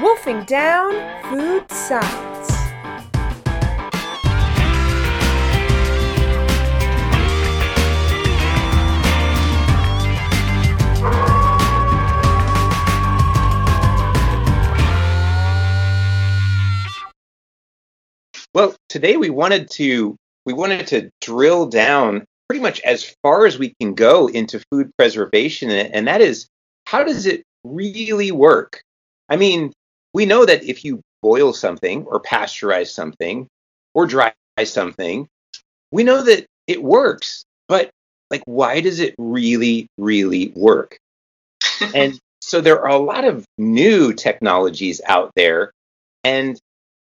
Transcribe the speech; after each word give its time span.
Wolfing 0.00 0.44
Down 0.44 0.92
Food 1.30 1.70
Science. 1.70 2.50
Well, 18.54 18.74
today 18.88 19.18
we 19.18 19.28
wanted 19.28 19.68
to 19.72 20.16
we 20.46 20.54
wanted 20.54 20.86
to 20.86 21.10
drill 21.20 21.66
down 21.66 22.24
pretty 22.48 22.62
much 22.62 22.80
as 22.80 23.14
far 23.22 23.44
as 23.44 23.58
we 23.58 23.74
can 23.78 23.92
go 23.92 24.28
into 24.28 24.64
food 24.72 24.90
preservation, 24.96 25.68
and 25.68 26.08
that 26.08 26.22
is 26.22 26.48
how 26.86 27.04
does 27.04 27.26
it 27.26 27.42
really 27.64 28.32
work? 28.32 28.80
I 29.28 29.36
mean, 29.36 29.74
we 30.12 30.26
know 30.26 30.44
that 30.44 30.64
if 30.64 30.84
you 30.84 31.00
boil 31.22 31.52
something 31.52 32.04
or 32.04 32.20
pasteurize 32.20 32.88
something 32.88 33.46
or 33.94 34.06
dry 34.06 34.32
something, 34.64 35.28
we 35.90 36.04
know 36.04 36.22
that 36.22 36.46
it 36.66 36.82
works. 36.82 37.44
But 37.68 37.90
like, 38.30 38.42
why 38.44 38.80
does 38.80 39.00
it 39.00 39.14
really, 39.18 39.86
really 39.98 40.52
work? 40.54 40.98
and 41.94 42.18
so 42.40 42.60
there 42.60 42.80
are 42.80 42.88
a 42.88 42.98
lot 42.98 43.24
of 43.24 43.44
new 43.58 44.12
technologies 44.12 45.00
out 45.06 45.30
there, 45.36 45.72
and 46.24 46.58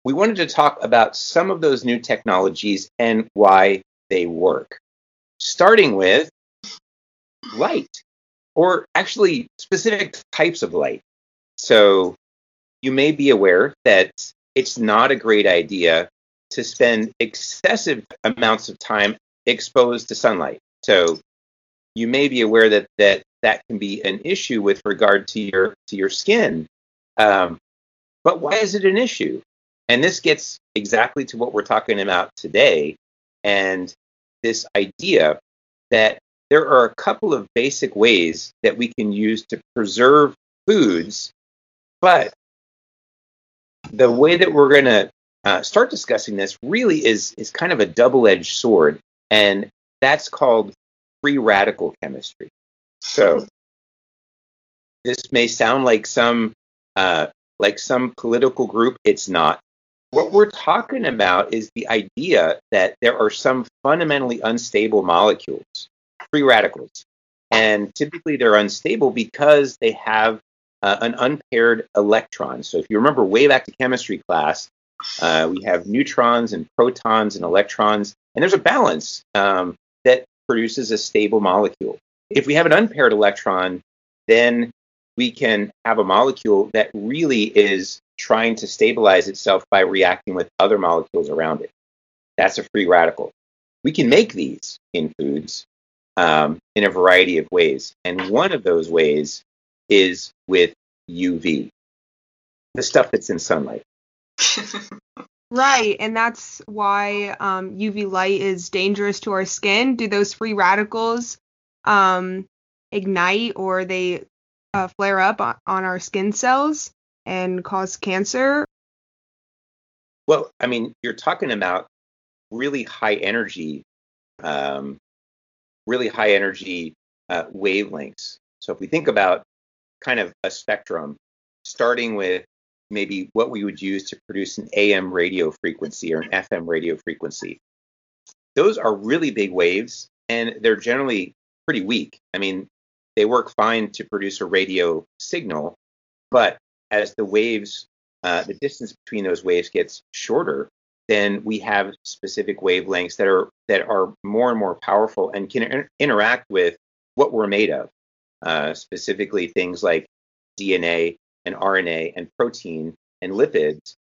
we 0.04 0.12
wanted 0.12 0.36
to 0.36 0.46
talk 0.46 0.78
about 0.82 1.16
some 1.16 1.50
of 1.50 1.60
those 1.60 1.84
new 1.84 1.98
technologies 1.98 2.88
and 2.98 3.28
why 3.34 3.82
they 4.08 4.26
work. 4.26 4.78
Starting 5.38 5.96
with 5.96 6.30
light, 7.54 7.90
or 8.54 8.86
actually 8.94 9.48
specific 9.58 10.16
types 10.32 10.62
of 10.62 10.74
light. 10.74 11.00
So 11.56 12.14
you 12.86 12.92
may 12.92 13.10
be 13.10 13.30
aware 13.30 13.74
that 13.84 14.12
it's 14.54 14.78
not 14.78 15.10
a 15.10 15.16
great 15.16 15.44
idea 15.44 16.08
to 16.50 16.62
spend 16.62 17.10
excessive 17.18 18.06
amounts 18.22 18.68
of 18.68 18.78
time 18.78 19.16
exposed 19.44 20.08
to 20.08 20.14
sunlight. 20.14 20.60
So 20.84 21.18
you 21.96 22.06
may 22.06 22.28
be 22.28 22.42
aware 22.42 22.68
that 22.68 22.86
that, 22.98 23.24
that 23.42 23.62
can 23.68 23.78
be 23.78 24.04
an 24.04 24.20
issue 24.24 24.62
with 24.62 24.80
regard 24.84 25.26
to 25.28 25.40
your 25.40 25.74
to 25.88 25.96
your 25.96 26.10
skin. 26.10 26.66
Um, 27.16 27.58
but 28.22 28.40
why 28.40 28.54
is 28.54 28.76
it 28.76 28.84
an 28.84 28.96
issue? 28.96 29.42
And 29.88 30.02
this 30.02 30.20
gets 30.20 30.58
exactly 30.76 31.24
to 31.26 31.36
what 31.36 31.52
we're 31.52 31.62
talking 31.62 32.00
about 32.00 32.30
today, 32.36 32.94
and 33.42 33.92
this 34.44 34.64
idea 34.76 35.40
that 35.90 36.18
there 36.50 36.68
are 36.68 36.84
a 36.84 36.94
couple 36.94 37.34
of 37.34 37.48
basic 37.54 37.96
ways 37.96 38.52
that 38.62 38.76
we 38.78 38.92
can 38.96 39.10
use 39.12 39.44
to 39.46 39.60
preserve 39.74 40.34
foods, 40.68 41.32
but 42.00 42.32
the 43.92 44.10
way 44.10 44.36
that 44.36 44.52
we're 44.52 44.68
going 44.68 44.84
to 44.84 45.10
uh, 45.44 45.62
start 45.62 45.90
discussing 45.90 46.36
this 46.36 46.58
really 46.62 47.04
is 47.04 47.32
is 47.38 47.50
kind 47.50 47.72
of 47.72 47.80
a 47.80 47.86
double-edged 47.86 48.56
sword, 48.56 48.98
and 49.30 49.68
that's 50.00 50.28
called 50.28 50.72
free 51.22 51.38
radical 51.38 51.94
chemistry. 52.02 52.48
So 53.00 53.46
this 55.04 55.30
may 55.30 55.46
sound 55.46 55.84
like 55.84 56.06
some 56.06 56.52
uh, 56.96 57.28
like 57.58 57.78
some 57.78 58.12
political 58.16 58.66
group. 58.66 58.96
It's 59.04 59.28
not. 59.28 59.60
What 60.10 60.32
we're 60.32 60.50
talking 60.50 61.04
about 61.04 61.54
is 61.54 61.70
the 61.74 61.88
idea 61.88 62.58
that 62.72 62.94
there 63.00 63.18
are 63.18 63.30
some 63.30 63.66
fundamentally 63.82 64.40
unstable 64.40 65.02
molecules, 65.02 65.88
free 66.30 66.42
radicals, 66.42 67.04
and 67.50 67.94
typically 67.94 68.36
they're 68.36 68.56
unstable 68.56 69.10
because 69.10 69.76
they 69.80 69.92
have 69.92 70.40
uh, 70.82 70.96
an 71.00 71.14
unpaired 71.18 71.86
electron. 71.96 72.62
So 72.62 72.78
if 72.78 72.86
you 72.90 72.98
remember 72.98 73.24
way 73.24 73.46
back 73.46 73.64
to 73.64 73.72
chemistry 73.72 74.22
class, 74.28 74.68
uh, 75.20 75.48
we 75.50 75.62
have 75.64 75.86
neutrons 75.86 76.52
and 76.52 76.66
protons 76.76 77.36
and 77.36 77.44
electrons, 77.44 78.14
and 78.34 78.42
there's 78.42 78.54
a 78.54 78.58
balance 78.58 79.22
um, 79.34 79.74
that 80.04 80.24
produces 80.48 80.90
a 80.90 80.98
stable 80.98 81.40
molecule. 81.40 81.98
If 82.30 82.46
we 82.46 82.54
have 82.54 82.66
an 82.66 82.72
unpaired 82.72 83.12
electron, 83.12 83.82
then 84.26 84.70
we 85.16 85.30
can 85.30 85.70
have 85.84 85.98
a 85.98 86.04
molecule 86.04 86.70
that 86.72 86.90
really 86.94 87.44
is 87.44 88.00
trying 88.18 88.54
to 88.56 88.66
stabilize 88.66 89.28
itself 89.28 89.64
by 89.70 89.80
reacting 89.80 90.34
with 90.34 90.48
other 90.58 90.78
molecules 90.78 91.28
around 91.28 91.60
it. 91.62 91.70
That's 92.36 92.58
a 92.58 92.64
free 92.72 92.86
radical. 92.86 93.30
We 93.84 93.92
can 93.92 94.08
make 94.08 94.32
these 94.32 94.78
in 94.92 95.12
foods 95.18 95.64
um, 96.16 96.58
in 96.74 96.84
a 96.84 96.90
variety 96.90 97.38
of 97.38 97.48
ways. 97.50 97.94
And 98.04 98.30
one 98.30 98.52
of 98.52 98.62
those 98.62 98.90
ways 98.90 99.42
is 99.88 100.32
with 100.46 100.74
UV, 101.10 101.68
the 102.74 102.82
stuff 102.82 103.10
that's 103.10 103.30
in 103.30 103.38
sunlight. 103.38 103.82
Right, 105.50 105.96
and 106.00 106.16
that's 106.16 106.60
why 106.66 107.28
um, 107.38 107.78
UV 107.78 108.10
light 108.10 108.40
is 108.40 108.68
dangerous 108.70 109.20
to 109.20 109.32
our 109.32 109.44
skin. 109.44 109.94
Do 109.94 110.08
those 110.08 110.34
free 110.34 110.54
radicals 110.54 111.38
um, 111.84 112.46
ignite 112.90 113.52
or 113.54 113.84
they 113.84 114.24
uh, 114.74 114.88
flare 114.88 115.20
up 115.20 115.40
on, 115.40 115.54
on 115.66 115.84
our 115.84 116.00
skin 116.00 116.32
cells 116.32 116.90
and 117.24 117.62
cause 117.62 117.96
cancer? 117.96 118.66
Well, 120.26 120.50
I 120.58 120.66
mean, 120.66 120.92
you're 121.04 121.12
talking 121.12 121.52
about 121.52 121.86
really 122.50 122.82
high 122.82 123.14
energy, 123.14 123.84
um, 124.42 124.98
really 125.86 126.08
high 126.08 126.32
energy 126.32 126.94
uh, 127.28 127.44
wavelengths. 127.44 128.38
So 128.58 128.72
if 128.72 128.80
we 128.80 128.88
think 128.88 129.06
about 129.06 129.44
kind 130.00 130.20
of 130.20 130.32
a 130.44 130.50
spectrum, 130.50 131.16
starting 131.64 132.14
with 132.14 132.44
maybe 132.90 133.28
what 133.32 133.50
we 133.50 133.64
would 133.64 133.80
use 133.80 134.10
to 134.10 134.18
produce 134.26 134.58
an 134.58 134.68
AM 134.74 135.12
radio 135.12 135.50
frequency 135.50 136.14
or 136.14 136.20
an 136.20 136.30
FM 136.30 136.66
radio 136.66 136.96
frequency. 136.96 137.58
Those 138.54 138.78
are 138.78 138.94
really 138.94 139.30
big 139.30 139.52
waves 139.52 140.08
and 140.28 140.56
they're 140.60 140.76
generally 140.76 141.34
pretty 141.66 141.82
weak. 141.82 142.18
I 142.34 142.38
mean, 142.38 142.68
they 143.16 143.24
work 143.24 143.52
fine 143.54 143.90
to 143.92 144.04
produce 144.04 144.40
a 144.40 144.46
radio 144.46 145.04
signal, 145.18 145.74
but 146.30 146.58
as 146.90 147.14
the 147.14 147.24
waves, 147.24 147.86
uh, 148.22 148.44
the 148.44 148.54
distance 148.54 148.94
between 149.04 149.24
those 149.24 149.44
waves 149.44 149.68
gets 149.68 150.02
shorter, 150.12 150.68
then 151.08 151.42
we 151.44 151.58
have 151.60 151.94
specific 152.02 152.60
wavelengths 152.60 153.16
that 153.16 153.26
are 153.26 153.48
that 153.68 153.88
are 153.88 154.12
more 154.24 154.50
and 154.50 154.58
more 154.58 154.74
powerful 154.74 155.30
and 155.30 155.48
can 155.48 155.62
inter- 155.62 155.88
interact 155.98 156.44
with 156.50 156.76
what 157.14 157.32
we're 157.32 157.46
made 157.46 157.70
of, 157.70 157.88
uh, 158.46 158.72
specifically 158.74 159.48
things 159.48 159.82
like 159.82 160.06
DNA 160.58 161.16
and 161.44 161.56
RNA 161.56 162.12
and 162.14 162.28
protein 162.38 162.94
and 163.20 163.32
lipids. 163.32 163.96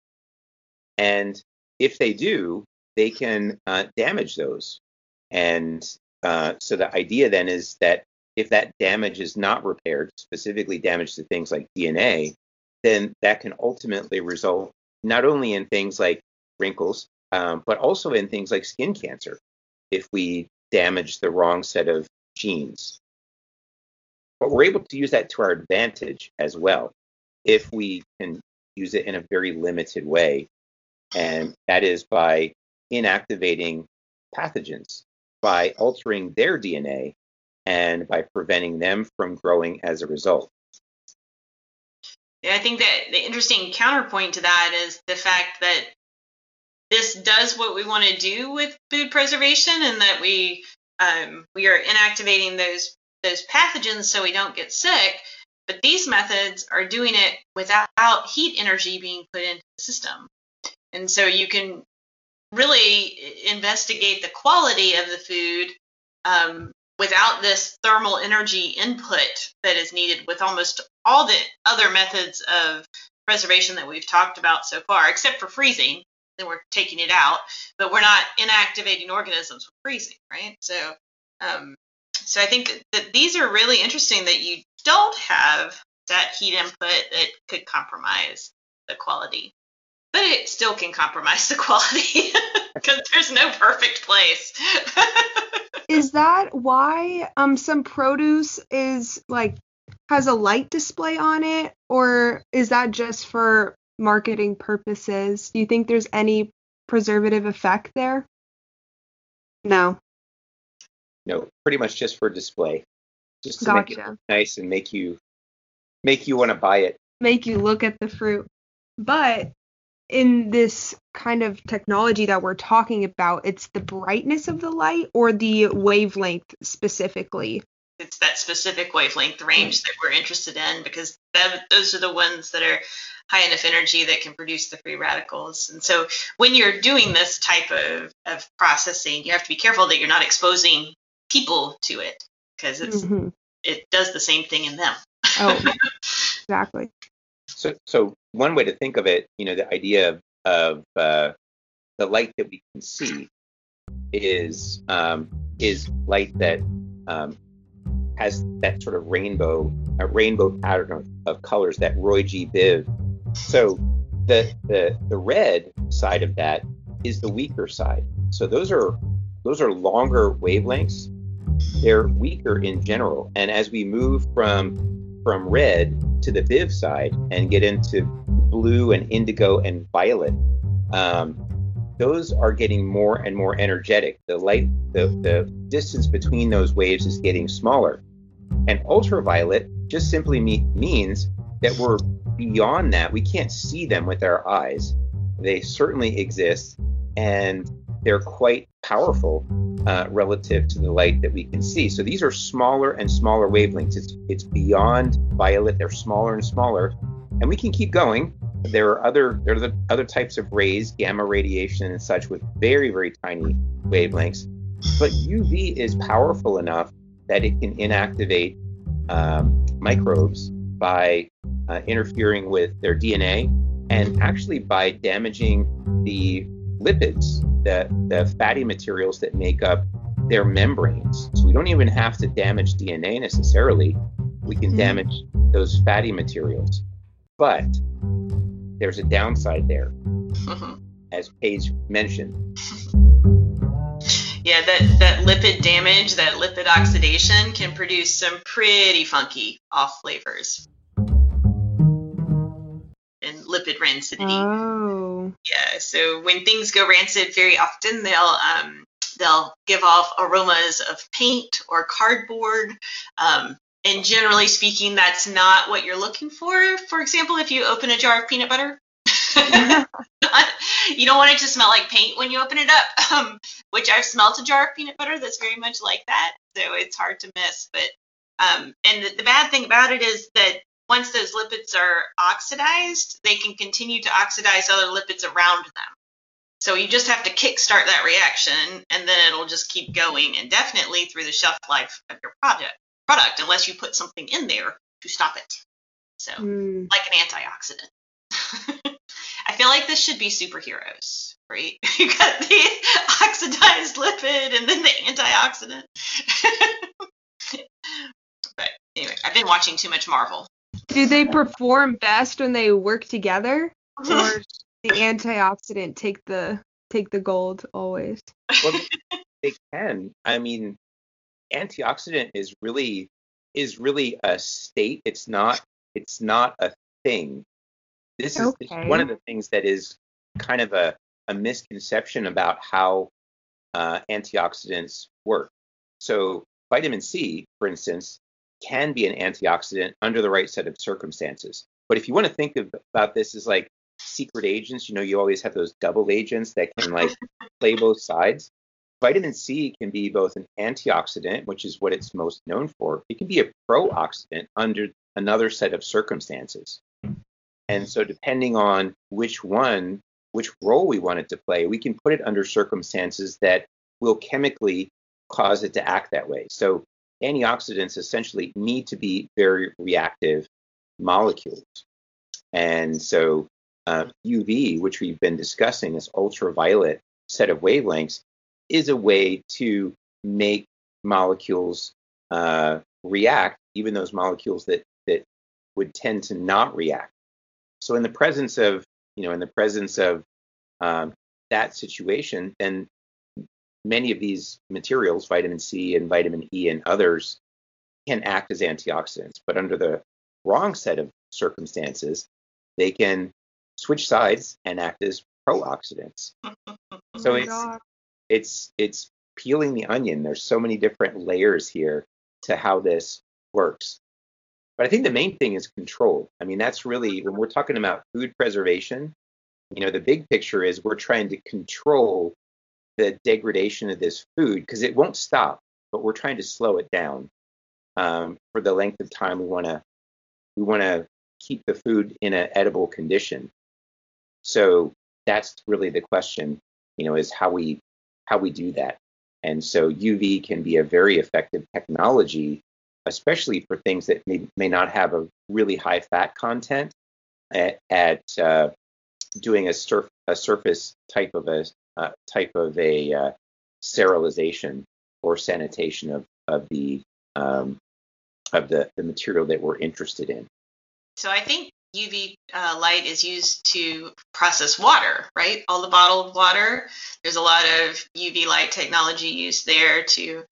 And 0.98 1.42
if 1.78 1.98
they 1.98 2.12
do, 2.12 2.64
they 2.94 3.10
can 3.10 3.58
uh, 3.66 3.84
damage 3.96 4.36
those. 4.36 4.80
And 5.30 5.82
uh, 6.22 6.54
so 6.60 6.76
the 6.76 6.94
idea 6.94 7.30
then 7.30 7.48
is 7.48 7.76
that 7.80 8.04
if 8.36 8.50
that 8.50 8.72
damage 8.78 9.18
is 9.18 9.34
not 9.34 9.64
repaired, 9.64 10.10
specifically 10.18 10.78
damage 10.78 11.14
to 11.14 11.24
things 11.24 11.50
like 11.50 11.66
DNA, 11.76 12.34
then 12.82 13.14
that 13.22 13.40
can 13.40 13.54
ultimately 13.58 14.20
result 14.20 14.72
not 15.02 15.24
only 15.24 15.54
in 15.54 15.64
things 15.66 15.98
like 15.98 16.20
wrinkles, 16.58 17.06
um, 17.32 17.62
but 17.66 17.78
also 17.78 18.12
in 18.12 18.28
things 18.28 18.50
like 18.50 18.66
skin 18.66 18.92
cancer 18.92 19.38
if 19.90 20.06
we 20.12 20.48
damage 20.70 21.20
the 21.20 21.30
wrong 21.30 21.62
set 21.62 21.88
of 21.88 22.06
genes. 22.36 23.00
But 24.44 24.50
we're 24.50 24.64
able 24.64 24.80
to 24.80 24.98
use 24.98 25.12
that 25.12 25.30
to 25.30 25.42
our 25.42 25.52
advantage 25.52 26.30
as 26.38 26.54
well 26.54 26.92
if 27.46 27.72
we 27.72 28.02
can 28.20 28.42
use 28.76 28.92
it 28.92 29.06
in 29.06 29.14
a 29.14 29.24
very 29.30 29.52
limited 29.52 30.04
way. 30.04 30.48
And 31.16 31.54
that 31.66 31.82
is 31.82 32.04
by 32.04 32.52
inactivating 32.92 33.86
pathogens, 34.36 35.04
by 35.40 35.70
altering 35.78 36.34
their 36.36 36.58
DNA, 36.58 37.14
and 37.64 38.06
by 38.06 38.26
preventing 38.34 38.78
them 38.78 39.08
from 39.16 39.36
growing 39.36 39.80
as 39.82 40.02
a 40.02 40.06
result. 40.06 40.50
I 42.44 42.58
think 42.58 42.80
that 42.80 43.00
the 43.12 43.24
interesting 43.24 43.72
counterpoint 43.72 44.34
to 44.34 44.42
that 44.42 44.82
is 44.86 45.00
the 45.06 45.16
fact 45.16 45.62
that 45.62 45.86
this 46.90 47.14
does 47.14 47.56
what 47.56 47.74
we 47.74 47.86
want 47.86 48.04
to 48.04 48.18
do 48.18 48.50
with 48.50 48.76
food 48.90 49.10
preservation, 49.10 49.72
and 49.78 50.02
that 50.02 50.18
we 50.20 50.66
um, 51.00 51.46
we 51.54 51.66
are 51.66 51.78
inactivating 51.78 52.58
those 52.58 52.94
those 53.24 53.44
pathogens 53.46 54.04
so 54.04 54.22
we 54.22 54.32
don't 54.32 54.54
get 54.54 54.72
sick. 54.72 55.20
But 55.66 55.80
these 55.82 56.06
methods 56.06 56.66
are 56.70 56.84
doing 56.84 57.14
it 57.14 57.38
without 57.56 58.28
heat 58.32 58.60
energy 58.60 58.98
being 58.98 59.24
put 59.32 59.42
into 59.42 59.62
the 59.78 59.82
system. 59.82 60.28
And 60.92 61.10
so 61.10 61.26
you 61.26 61.48
can 61.48 61.82
really 62.52 63.18
investigate 63.50 64.22
the 64.22 64.28
quality 64.28 64.94
of 64.94 65.06
the 65.06 65.18
food 65.18 65.68
um, 66.24 66.72
without 66.98 67.42
this 67.42 67.76
thermal 67.82 68.18
energy 68.18 68.68
input 68.68 69.52
that 69.62 69.76
is 69.76 69.92
needed 69.92 70.24
with 70.26 70.42
almost 70.42 70.80
all 71.04 71.26
the 71.26 71.38
other 71.66 71.90
methods 71.90 72.42
of 72.42 72.86
preservation 73.26 73.76
that 73.76 73.88
we've 73.88 74.06
talked 74.06 74.38
about 74.38 74.64
so 74.66 74.80
far, 74.80 75.08
except 75.08 75.40
for 75.40 75.48
freezing. 75.48 76.02
Then 76.38 76.46
we're 76.46 76.60
taking 76.70 76.98
it 76.98 77.10
out, 77.10 77.38
but 77.78 77.92
we're 77.92 78.00
not 78.00 78.24
inactivating 78.38 79.08
organisms 79.10 79.66
with 79.66 79.74
freezing, 79.82 80.16
right? 80.32 80.56
So, 80.60 80.92
um, 81.40 81.76
so 82.24 82.40
I 82.40 82.46
think 82.46 82.82
that, 82.92 83.12
these 83.12 83.36
are 83.36 83.52
really 83.52 83.82
interesting 83.82 84.24
that 84.24 84.42
you 84.42 84.62
don't 84.84 85.16
have 85.18 85.78
that 86.08 86.34
heat 86.38 86.54
input 86.54 86.74
that 86.80 87.26
could 87.48 87.66
compromise 87.66 88.50
the 88.88 88.94
quality. 88.94 89.54
But 90.12 90.22
it 90.22 90.48
still 90.48 90.74
can 90.74 90.92
compromise 90.92 91.48
the 91.48 91.56
quality 91.56 92.32
because 92.74 93.00
there's 93.12 93.32
no 93.32 93.50
perfect 93.50 94.02
place. 94.06 94.52
is 95.88 96.12
that 96.12 96.54
why 96.54 97.30
um 97.36 97.56
some 97.56 97.82
produce 97.82 98.60
is 98.70 99.22
like 99.28 99.56
has 100.08 100.26
a 100.26 100.34
light 100.34 100.70
display 100.70 101.18
on 101.18 101.42
it 101.42 101.74
or 101.88 102.42
is 102.52 102.70
that 102.70 102.90
just 102.90 103.26
for 103.26 103.74
marketing 103.98 104.56
purposes? 104.56 105.50
Do 105.50 105.58
you 105.58 105.66
think 105.66 105.88
there's 105.88 106.08
any 106.12 106.50
preservative 106.86 107.46
effect 107.46 107.90
there? 107.94 108.26
No. 109.64 109.98
No, 111.26 111.48
pretty 111.64 111.78
much 111.78 111.96
just 111.96 112.18
for 112.18 112.28
display. 112.28 112.84
Just 113.42 113.60
to 113.60 113.64
Gotcha. 113.66 113.96
make 113.96 113.98
it 113.98 114.18
nice 114.28 114.58
and 114.58 114.68
make 114.68 114.92
you 114.92 115.18
make 116.02 116.28
you 116.28 116.36
want 116.36 116.50
to 116.50 116.54
buy 116.54 116.78
it. 116.78 116.96
Make 117.20 117.46
you 117.46 117.58
look 117.58 117.82
at 117.82 117.96
the 118.00 118.08
fruit. 118.08 118.46
But 118.98 119.52
in 120.08 120.50
this 120.50 120.94
kind 121.12 121.42
of 121.42 121.62
technology 121.64 122.26
that 122.26 122.42
we're 122.42 122.54
talking 122.54 123.04
about, 123.04 123.46
it's 123.46 123.68
the 123.68 123.80
brightness 123.80 124.48
of 124.48 124.60
the 124.60 124.70
light 124.70 125.08
or 125.14 125.32
the 125.32 125.68
wavelength 125.68 126.54
specifically. 126.62 127.62
it's 127.98 128.18
that 128.18 128.38
specific 128.38 128.92
wavelength 128.92 129.40
range 129.42 129.82
that 129.82 129.92
we're 130.02 130.10
interested 130.10 130.56
in 130.56 130.82
because 130.82 131.16
that, 131.32 131.64
those 131.70 131.94
are 131.94 132.00
the 132.00 132.12
ones 132.12 132.50
that 132.50 132.62
are 132.62 132.78
high 133.30 133.46
enough 133.46 133.64
energy 133.64 134.04
that 134.04 134.20
can 134.20 134.34
produce 134.34 134.68
the 134.68 134.76
free 134.78 134.96
radicals. 134.96 135.70
And 135.70 135.82
so 135.82 136.06
when 136.36 136.54
you're 136.54 136.80
doing 136.80 137.12
this 137.12 137.38
type 137.38 137.70
of, 137.70 138.12
of 138.26 138.46
processing, 138.58 139.24
you 139.24 139.32
have 139.32 139.42
to 139.42 139.48
be 139.48 139.56
careful 139.56 139.88
that 139.88 139.98
you're 139.98 140.08
not 140.08 140.24
exposing 140.24 140.92
people 141.34 141.76
to 141.82 141.98
it 142.00 142.22
because 142.56 142.80
it's 142.80 143.02
Mhm. 143.02 143.32
it 143.64 143.90
does 143.90 144.12
the 144.12 144.20
same 144.20 144.44
thing 144.44 144.64
in 144.64 144.76
them. 144.76 144.94
Oh, 145.40 145.58
exactly. 146.42 146.90
So, 147.48 147.74
so 147.86 148.14
one 148.32 148.54
way 148.54 148.64
to 148.64 148.76
think 148.76 148.96
of 148.96 149.06
it, 149.06 149.26
you 149.38 149.44
know, 149.46 149.54
the 149.54 149.72
idea 149.72 150.10
of, 150.10 150.20
of 150.44 150.84
uh, 150.96 151.32
the 151.98 152.06
light 152.06 152.32
that 152.36 152.48
we 152.50 152.62
can 152.72 152.82
see 152.82 153.28
is 154.12 154.82
um, 154.88 155.28
is 155.58 155.88
light 156.06 156.38
that 156.38 156.60
um, 157.08 157.36
has 158.16 158.44
that 158.60 158.82
sort 158.82 158.96
of 158.96 159.06
rainbow 159.06 159.72
a 160.00 160.06
rainbow 160.06 160.50
pattern 160.58 160.92
of, 160.92 161.06
of 161.26 161.42
colors, 161.42 161.76
that 161.78 161.96
Roy 161.96 162.22
G. 162.22 162.46
Biv. 162.46 162.86
So 163.36 163.78
the 164.26 164.54
the 164.64 164.96
the 165.08 165.16
red 165.16 165.72
side 165.88 166.22
of 166.22 166.34
that 166.36 166.62
is 167.02 167.20
the 167.20 167.28
weaker 167.28 167.66
side. 167.66 168.04
So 168.30 168.46
those 168.46 168.70
are 168.72 168.98
those 169.44 169.60
are 169.60 169.72
longer 169.72 170.32
wavelengths. 170.32 171.10
They're 171.82 172.08
weaker 172.08 172.58
in 172.58 172.82
general, 172.84 173.30
and 173.36 173.50
as 173.50 173.70
we 173.70 173.84
move 173.84 174.26
from 174.34 175.20
from 175.22 175.48
red 175.48 176.22
to 176.22 176.30
the 176.30 176.42
Biv 176.42 176.70
side 176.70 177.14
and 177.30 177.50
get 177.50 177.62
into 177.62 178.02
blue 178.50 178.92
and 178.92 179.10
indigo 179.10 179.58
and 179.60 179.86
violet, 179.90 180.34
um, 180.92 181.36
those 181.98 182.32
are 182.32 182.52
getting 182.52 182.86
more 182.86 183.16
and 183.16 183.36
more 183.36 183.58
energetic. 183.58 184.20
The 184.26 184.36
light, 184.36 184.68
the, 184.92 185.06
the 185.22 185.50
distance 185.68 186.06
between 186.06 186.50
those 186.50 186.74
waves 186.74 187.06
is 187.06 187.18
getting 187.18 187.48
smaller. 187.48 188.02
And 188.68 188.82
ultraviolet 188.86 189.68
just 189.88 190.10
simply 190.10 190.40
me- 190.40 190.66
means 190.74 191.30
that 191.62 191.76
we're 191.78 191.98
beyond 192.36 192.92
that. 192.92 193.12
We 193.12 193.20
can't 193.20 193.50
see 193.50 193.86
them 193.86 194.06
with 194.06 194.22
our 194.22 194.46
eyes. 194.48 194.94
They 195.40 195.60
certainly 195.60 196.18
exist, 196.18 196.78
and 197.16 197.70
they're 198.04 198.20
quite 198.20 198.68
powerful 198.82 199.46
uh, 199.86 200.06
relative 200.10 200.68
to 200.68 200.78
the 200.78 200.90
light 200.90 201.20
that 201.22 201.32
we 201.32 201.44
can 201.44 201.62
see. 201.62 201.88
So 201.88 202.02
these 202.02 202.22
are 202.22 202.30
smaller 202.30 202.92
and 202.92 203.10
smaller 203.10 203.48
wavelengths. 203.48 203.96
It's 203.96 204.16
it's 204.28 204.44
beyond 204.44 205.18
violet. 205.32 205.78
They're 205.78 205.90
smaller 205.90 206.34
and 206.34 206.44
smaller, 206.44 206.94
and 207.40 207.48
we 207.48 207.56
can 207.56 207.72
keep 207.72 207.90
going. 207.90 208.32
There 208.62 208.90
are 208.90 209.04
other 209.04 209.40
there 209.44 209.56
are 209.56 209.60
the 209.60 209.76
other 209.90 210.04
types 210.04 210.38
of 210.38 210.50
rays, 210.52 210.92
gamma 210.92 211.24
radiation 211.24 211.90
and 211.90 212.00
such, 212.00 212.30
with 212.30 212.42
very 212.58 212.90
very 212.90 213.12
tiny 213.24 213.54
wavelengths. 213.86 214.46
But 214.98 215.10
UV 215.10 215.76
is 215.76 215.94
powerful 215.96 216.58
enough 216.58 216.92
that 217.28 217.44
it 217.44 217.58
can 217.60 217.76
inactivate 217.76 218.58
um, 219.08 219.64
microbes 219.78 220.50
by 220.50 221.28
uh, 221.68 221.80
interfering 221.86 222.50
with 222.50 222.78
their 222.80 222.98
DNA 222.98 223.48
and 223.90 224.22
actually 224.22 224.58
by 224.58 224.90
damaging 224.90 225.66
the 226.04 226.46
lipids, 226.80 227.40
the, 227.64 227.88
the 228.08 228.26
fatty 228.38 228.64
materials 228.64 229.20
that 229.20 229.34
make 229.34 229.62
up 229.62 229.84
their 230.28 230.44
membranes. 230.44 231.30
So 231.34 231.46
we 231.46 231.52
don't 231.52 231.66
even 231.66 231.88
have 231.88 232.16
to 232.18 232.26
damage 232.28 232.74
DNA 232.74 233.20
necessarily. 233.20 233.96
We 234.42 234.56
can 234.56 234.72
Mhm. 234.72 234.76
damage 234.76 235.14
those 235.52 235.80
fatty 235.84 236.12
materials. 236.12 236.82
But 237.38 237.66
there's 238.78 238.98
a 238.98 239.02
downside 239.04 239.68
there, 239.68 239.92
as 241.12 241.30
Paige 241.42 241.72
mentioned. 241.88 242.32
yeah, 244.44 244.60
that, 244.66 244.96
that 245.00 245.24
lipid 245.26 245.62
damage, 245.62 246.16
that 246.16 246.34
lipid 246.34 246.66
oxidation 246.66 247.52
can 247.52 247.72
produce 247.72 248.14
some 248.14 248.40
pretty 248.44 249.04
funky 249.04 249.58
off 249.72 250.00
flavors. 250.02 250.68
Lipid 253.54 253.78
rancidity. 253.78 254.30
Oh. 254.30 255.32
Yeah, 255.48 255.78
so 255.78 256.20
when 256.22 256.44
things 256.44 256.70
go 256.70 256.88
rancid 256.88 257.34
very 257.34 257.56
often, 257.58 258.02
they'll 258.02 258.36
um, 258.62 258.84
they'll 259.18 259.54
give 259.66 259.82
off 259.82 260.12
aromas 260.18 260.80
of 260.80 261.08
paint 261.12 261.62
or 261.68 261.84
cardboard. 261.84 262.76
Um, 263.18 263.56
and 263.84 264.04
generally 264.04 264.48
speaking, 264.48 264.94
that's 264.94 265.26
not 265.26 265.68
what 265.68 265.84
you're 265.84 265.98
looking 265.98 266.30
for. 266.30 266.78
For 266.88 267.00
example, 267.00 267.36
if 267.36 267.50
you 267.50 267.64
open 267.64 267.90
a 267.90 267.98
jar 267.98 268.22
of 268.22 268.28
peanut 268.28 268.48
butter, 268.48 268.80
you 270.96 271.06
don't 271.06 271.18
want 271.18 271.32
it 271.32 271.38
to 271.38 271.46
smell 271.46 271.68
like 271.68 271.88
paint 271.88 272.16
when 272.18 272.30
you 272.30 272.40
open 272.40 272.58
it 272.58 272.70
up. 272.70 272.84
Um, 273.12 273.38
which 273.70 273.90
I've 273.90 274.04
smelt 274.04 274.40
a 274.40 274.44
jar 274.44 274.64
of 274.64 274.74
peanut 274.74 274.96
butter 274.96 275.18
that's 275.20 275.38
very 275.38 275.54
much 275.56 275.80
like 275.80 276.02
that, 276.08 276.32
so 276.56 276.74
it's 276.74 276.96
hard 276.96 277.20
to 277.20 277.30
miss. 277.36 277.68
But 277.72 277.88
um, 278.38 278.74
and 278.82 279.04
the, 279.04 279.16
the 279.18 279.22
bad 279.22 279.50
thing 279.50 279.66
about 279.66 279.92
it 279.92 280.02
is 280.02 280.30
that 280.34 280.54
once 280.88 281.12
those 281.12 281.32
lipids 281.32 281.74
are 281.74 282.02
oxidized, 282.18 283.18
they 283.24 283.36
can 283.36 283.54
continue 283.54 284.02
to 284.02 284.10
oxidize 284.20 284.68
other 284.68 284.86
lipids 284.92 285.24
around 285.24 285.64
them. 285.64 285.92
So 286.60 286.74
you 286.74 286.88
just 286.88 287.08
have 287.08 287.24
to 287.24 287.30
kickstart 287.30 287.86
that 287.86 288.04
reaction, 288.04 288.84
and 288.90 289.08
then 289.08 289.28
it'll 289.28 289.46
just 289.46 289.68
keep 289.70 289.94
going 289.94 290.34
indefinitely 290.34 291.06
through 291.06 291.24
the 291.24 291.32
shelf 291.32 291.58
life 291.68 292.00
of 292.10 292.16
your 292.22 292.32
product, 292.42 292.72
product 293.06 293.40
unless 293.40 293.68
you 293.68 293.74
put 293.74 293.94
something 293.94 294.28
in 294.28 294.46
there 294.46 294.76
to 295.02 295.08
stop 295.08 295.36
it. 295.36 295.54
So, 296.18 296.32
Mm. 296.32 296.88
like 296.90 297.02
an 297.06 297.18
antioxidant. 297.26 297.90
I 299.46 299.52
feel 299.52 299.68
like 299.68 299.86
this 299.86 300.00
should 300.02 300.18
be 300.18 300.28
superheroes, 300.28 301.34
right? 301.50 301.78
you 301.98 302.08
got 302.08 302.40
the 302.40 302.70
oxidized 303.22 303.96
lipid 303.96 304.56
and 304.56 304.66
then 304.68 304.82
the 304.82 304.88
antioxidant. 305.06 305.84
but 308.56 308.70
anyway, 308.96 309.14
I've 309.22 309.34
been 309.34 309.46
watching 309.46 309.76
too 309.76 309.90
much 309.90 310.08
Marvel. 310.08 310.46
Do 310.88 311.06
they 311.06 311.24
perform 311.24 311.96
best 311.96 312.40
when 312.40 312.52
they 312.52 312.72
work 312.72 313.04
together, 313.04 313.72
or 313.98 314.42
the 314.82 314.90
antioxidant 314.90 315.96
take 315.96 316.24
the 316.24 316.60
take 316.90 317.10
the 317.10 317.20
gold 317.20 317.66
always? 317.72 318.20
Well, 318.62 318.80
they 319.42 319.52
can. 319.72 320.12
I 320.24 320.38
mean, 320.38 320.76
antioxidant 321.52 322.30
is 322.34 322.54
really 322.60 323.08
is 323.54 323.78
really 323.78 324.18
a 324.24 324.38
state. 324.38 325.00
It's 325.04 325.28
not. 325.28 325.60
It's 325.94 326.20
not 326.20 326.54
a 326.58 326.72
thing. 327.04 327.44
This 328.18 328.38
is 328.38 328.54
this 328.60 328.70
is 328.70 328.76
Okay. 328.76 328.88
one 328.88 329.00
of 329.00 329.08
the 329.08 329.18
things 329.26 329.48
that 329.48 329.64
is 329.64 329.96
kind 330.38 330.60
of 330.60 330.72
a, 330.72 330.96
a 331.28 331.34
misconception 331.34 332.26
about 332.26 332.58
how 332.60 333.08
uh, 333.74 334.00
antioxidants 334.10 335.08
work. 335.24 335.50
So 335.98 336.44
vitamin 336.70 337.00
C, 337.00 337.46
for 337.58 337.68
instance, 337.68 338.18
can 338.66 338.92
be 338.92 339.06
an 339.06 339.18
antioxidant 339.18 339.92
under 340.02 340.22
the 340.22 340.30
right 340.30 340.48
set 340.48 340.66
of 340.66 340.76
circumstances. 340.78 341.64
But 341.88 341.98
if 341.98 342.08
you 342.08 342.14
want 342.14 342.26
to 342.26 342.32
think 342.32 342.56
of, 342.56 342.74
about 342.94 343.14
this 343.14 343.34
as 343.34 343.46
like 343.46 343.68
secret 343.98 344.44
agents, 344.44 344.88
you 344.88 344.94
know, 344.94 345.02
you 345.02 345.18
always 345.18 345.42
have 345.42 345.54
those 345.54 345.74
double 345.80 346.10
agents 346.10 346.54
that 346.54 346.70
can 346.78 346.92
like 346.92 347.10
play 347.60 347.74
both 347.74 348.00
sides. 348.00 348.50
Vitamin 349.00 349.34
C 349.34 349.74
can 349.80 349.90
be 349.90 350.08
both 350.08 350.36
an 350.36 350.46
antioxidant, 350.58 351.44
which 351.46 351.64
is 351.64 351.80
what 351.80 351.92
it's 351.92 352.14
most 352.14 352.40
known 352.46 352.68
for. 352.68 353.02
It 353.08 353.18
can 353.18 353.26
be 353.26 353.40
a 353.40 353.50
pro-oxidant 353.68 354.46
under 354.56 354.88
another 355.16 355.50
set 355.50 355.74
of 355.74 355.84
circumstances. 355.84 356.80
And 357.68 357.88
so, 357.88 358.04
depending 358.04 358.56
on 358.56 358.94
which 359.10 359.44
one, 359.44 360.00
which 360.32 360.50
role 360.62 360.86
we 360.86 360.98
want 360.98 361.18
it 361.18 361.28
to 361.30 361.36
play, 361.36 361.66
we 361.66 361.78
can 361.78 361.98
put 362.02 362.12
it 362.12 362.26
under 362.26 362.44
circumstances 362.44 363.38
that 363.40 363.66
will 364.00 364.16
chemically 364.16 364.88
cause 365.30 365.62
it 365.64 365.74
to 365.74 365.88
act 365.88 366.10
that 366.12 366.28
way. 366.28 366.46
So, 366.50 366.84
antioxidants 367.24 367.96
essentially 367.96 368.52
need 368.54 368.86
to 368.88 368.96
be 368.96 369.28
very 369.36 369.72
reactive 369.78 370.46
molecules. 370.98 371.64
And 372.52 373.00
so, 373.00 373.48
uh, 373.86 374.06
UV, 374.26 374.80
which 374.80 375.00
we've 375.00 375.20
been 375.20 375.36
discussing, 375.36 375.92
this 375.94 376.08
ultraviolet 376.14 377.00
set 377.28 377.50
of 377.50 377.60
wavelengths, 377.60 378.20
is 378.68 378.88
a 378.88 378.96
way 378.96 379.42
to 379.48 379.94
make 380.22 380.66
molecules 381.02 381.92
uh, 382.30 382.80
react, 383.02 383.58
even 383.74 383.94
those 383.94 384.12
molecules 384.12 384.64
that, 384.66 384.82
that 385.06 385.24
would 385.76 385.94
tend 385.94 386.22
to 386.24 386.34
not 386.34 386.74
react. 386.74 387.12
So 387.80 387.96
in 387.96 388.02
the 388.02 388.08
presence 388.08 388.56
of, 388.56 388.84
you 389.16 389.24
know, 389.24 389.32
in 389.32 389.40
the 389.40 389.46
presence 389.46 389.98
of 389.98 390.22
um, 390.80 391.12
that 391.50 391.76
situation, 391.76 392.54
then 392.58 392.86
many 393.84 394.10
of 394.10 394.20
these 394.20 394.58
materials, 394.70 395.26
vitamin 395.26 395.58
C 395.58 395.96
and 395.96 396.08
vitamin 396.08 396.48
E 396.52 396.68
and 396.68 396.82
others, 396.86 397.38
can 398.06 398.22
act 398.22 398.50
as 398.50 398.60
antioxidants. 398.60 399.40
But 399.46 399.56
under 399.56 399.76
the 399.76 400.02
wrong 400.44 400.74
set 400.74 400.98
of 400.98 401.10
circumstances, 401.30 402.28
they 402.76 402.90
can 402.90 403.32
switch 403.76 404.08
sides 404.08 404.58
and 404.64 404.80
act 404.80 405.02
as 405.02 405.24
pro-oxidants. 405.46 406.32
so 407.16 407.34
it's 407.34 407.78
it's 408.28 408.72
it's 408.78 409.10
peeling 409.36 409.74
the 409.74 409.86
onion. 409.86 410.22
There's 410.22 410.42
so 410.42 410.60
many 410.60 410.76
different 410.76 411.18
layers 411.18 411.68
here 411.68 412.06
to 412.42 412.56
how 412.56 412.80
this 412.80 413.20
works. 413.52 414.00
But 414.76 414.86
I 414.86 414.90
think 414.90 415.04
the 415.04 415.12
main 415.12 415.36
thing 415.36 415.54
is 415.54 415.68
control. 415.68 416.30
I 416.40 416.44
mean, 416.44 416.58
that's 416.58 416.84
really 416.84 417.22
when 417.22 417.36
we're 417.36 417.46
talking 417.46 417.76
about 417.76 418.02
food 418.12 418.36
preservation, 418.36 419.14
you 419.74 419.84
know, 419.84 419.90
the 419.90 420.00
big 420.00 420.28
picture 420.28 420.64
is 420.64 420.82
we're 420.82 420.96
trying 420.96 421.28
to 421.28 421.40
control 421.42 422.34
the 422.96 423.18
degradation 423.24 423.90
of 423.90 423.98
this 423.98 424.24
food 424.36 424.60
because 424.60 424.82
it 424.82 424.96
won't 424.96 425.16
stop, 425.16 425.60
but 425.92 426.02
we're 426.02 426.12
trying 426.12 426.36
to 426.36 426.42
slow 426.42 426.78
it 426.78 426.88
down 426.90 427.28
um, 427.96 428.36
for 428.52 428.60
the 428.60 428.72
length 428.72 429.00
of 429.00 429.10
time 429.10 429.38
we 429.38 429.46
want 429.46 429.66
to 429.66 429.82
we 430.56 430.62
want 430.62 430.82
to 430.82 431.06
keep 431.40 431.62
the 431.66 431.74
food 431.74 432.16
in 432.20 432.32
an 432.32 432.48
edible 432.54 432.86
condition. 432.86 433.50
So 434.42 434.92
that's 435.26 435.56
really 435.66 435.90
the 435.90 436.00
question, 436.00 436.58
you 436.96 437.06
know, 437.06 437.16
is 437.16 437.32
how 437.32 437.50
we 437.50 437.80
how 438.26 438.38
we 438.38 438.50
do 438.50 438.72
that. 438.72 438.96
And 439.42 439.62
so 439.62 439.92
UV 439.92 440.42
can 440.42 440.62
be 440.62 440.78
a 440.78 440.84
very 440.84 441.18
effective 441.18 441.64
technology, 441.74 442.62
especially 443.04 443.60
for 443.60 443.76
things 443.76 444.06
that 444.06 444.22
may, 444.26 444.46
may 444.56 444.68
not 444.68 444.90
have 444.92 445.12
a 445.12 445.28
really 445.50 445.76
high 445.76 446.00
fat 446.00 446.34
content 446.34 446.92
at, 447.52 447.78
at 447.90 448.22
uh, 448.40 448.70
doing 449.38 449.68
a, 449.68 449.74
surf, 449.74 450.08
a 450.26 450.34
surface 450.34 450.94
type 451.12 451.32
of 451.34 451.46
a 451.48 451.66
uh, 451.96 452.10
type 452.32 452.52
of 452.54 452.78
a 452.78 453.12
uh, 453.12 453.30
sterilization 453.80 454.84
or 455.22 455.36
sanitation 455.36 456.10
of, 456.10 456.24
of 456.48 456.68
the 456.70 457.00
um, 457.36 457.78
of 458.52 458.68
the, 458.68 458.88
the 458.96 459.02
material 459.02 459.46
that 459.46 459.60
we're 459.60 459.78
interested 459.78 460.30
in. 460.30 460.46
So 461.16 461.30
I 461.30 461.40
think 461.40 461.70
UV 461.94 462.34
uh, 462.52 462.78
light 462.80 463.06
is 463.06 463.24
used 463.24 463.72
to 463.72 464.10
process 464.32 464.78
water, 464.78 465.26
right? 465.36 465.64
All 465.68 465.82
the 465.82 465.88
bottled 465.88 466.34
water. 466.34 466.88
There's 467.22 467.36
a 467.36 467.40
lot 467.40 467.64
of 467.64 468.08
UV 468.16 468.46
light 468.46 468.72
technology 468.72 469.28
used 469.28 469.66
there 469.66 470.04
to 470.04 470.44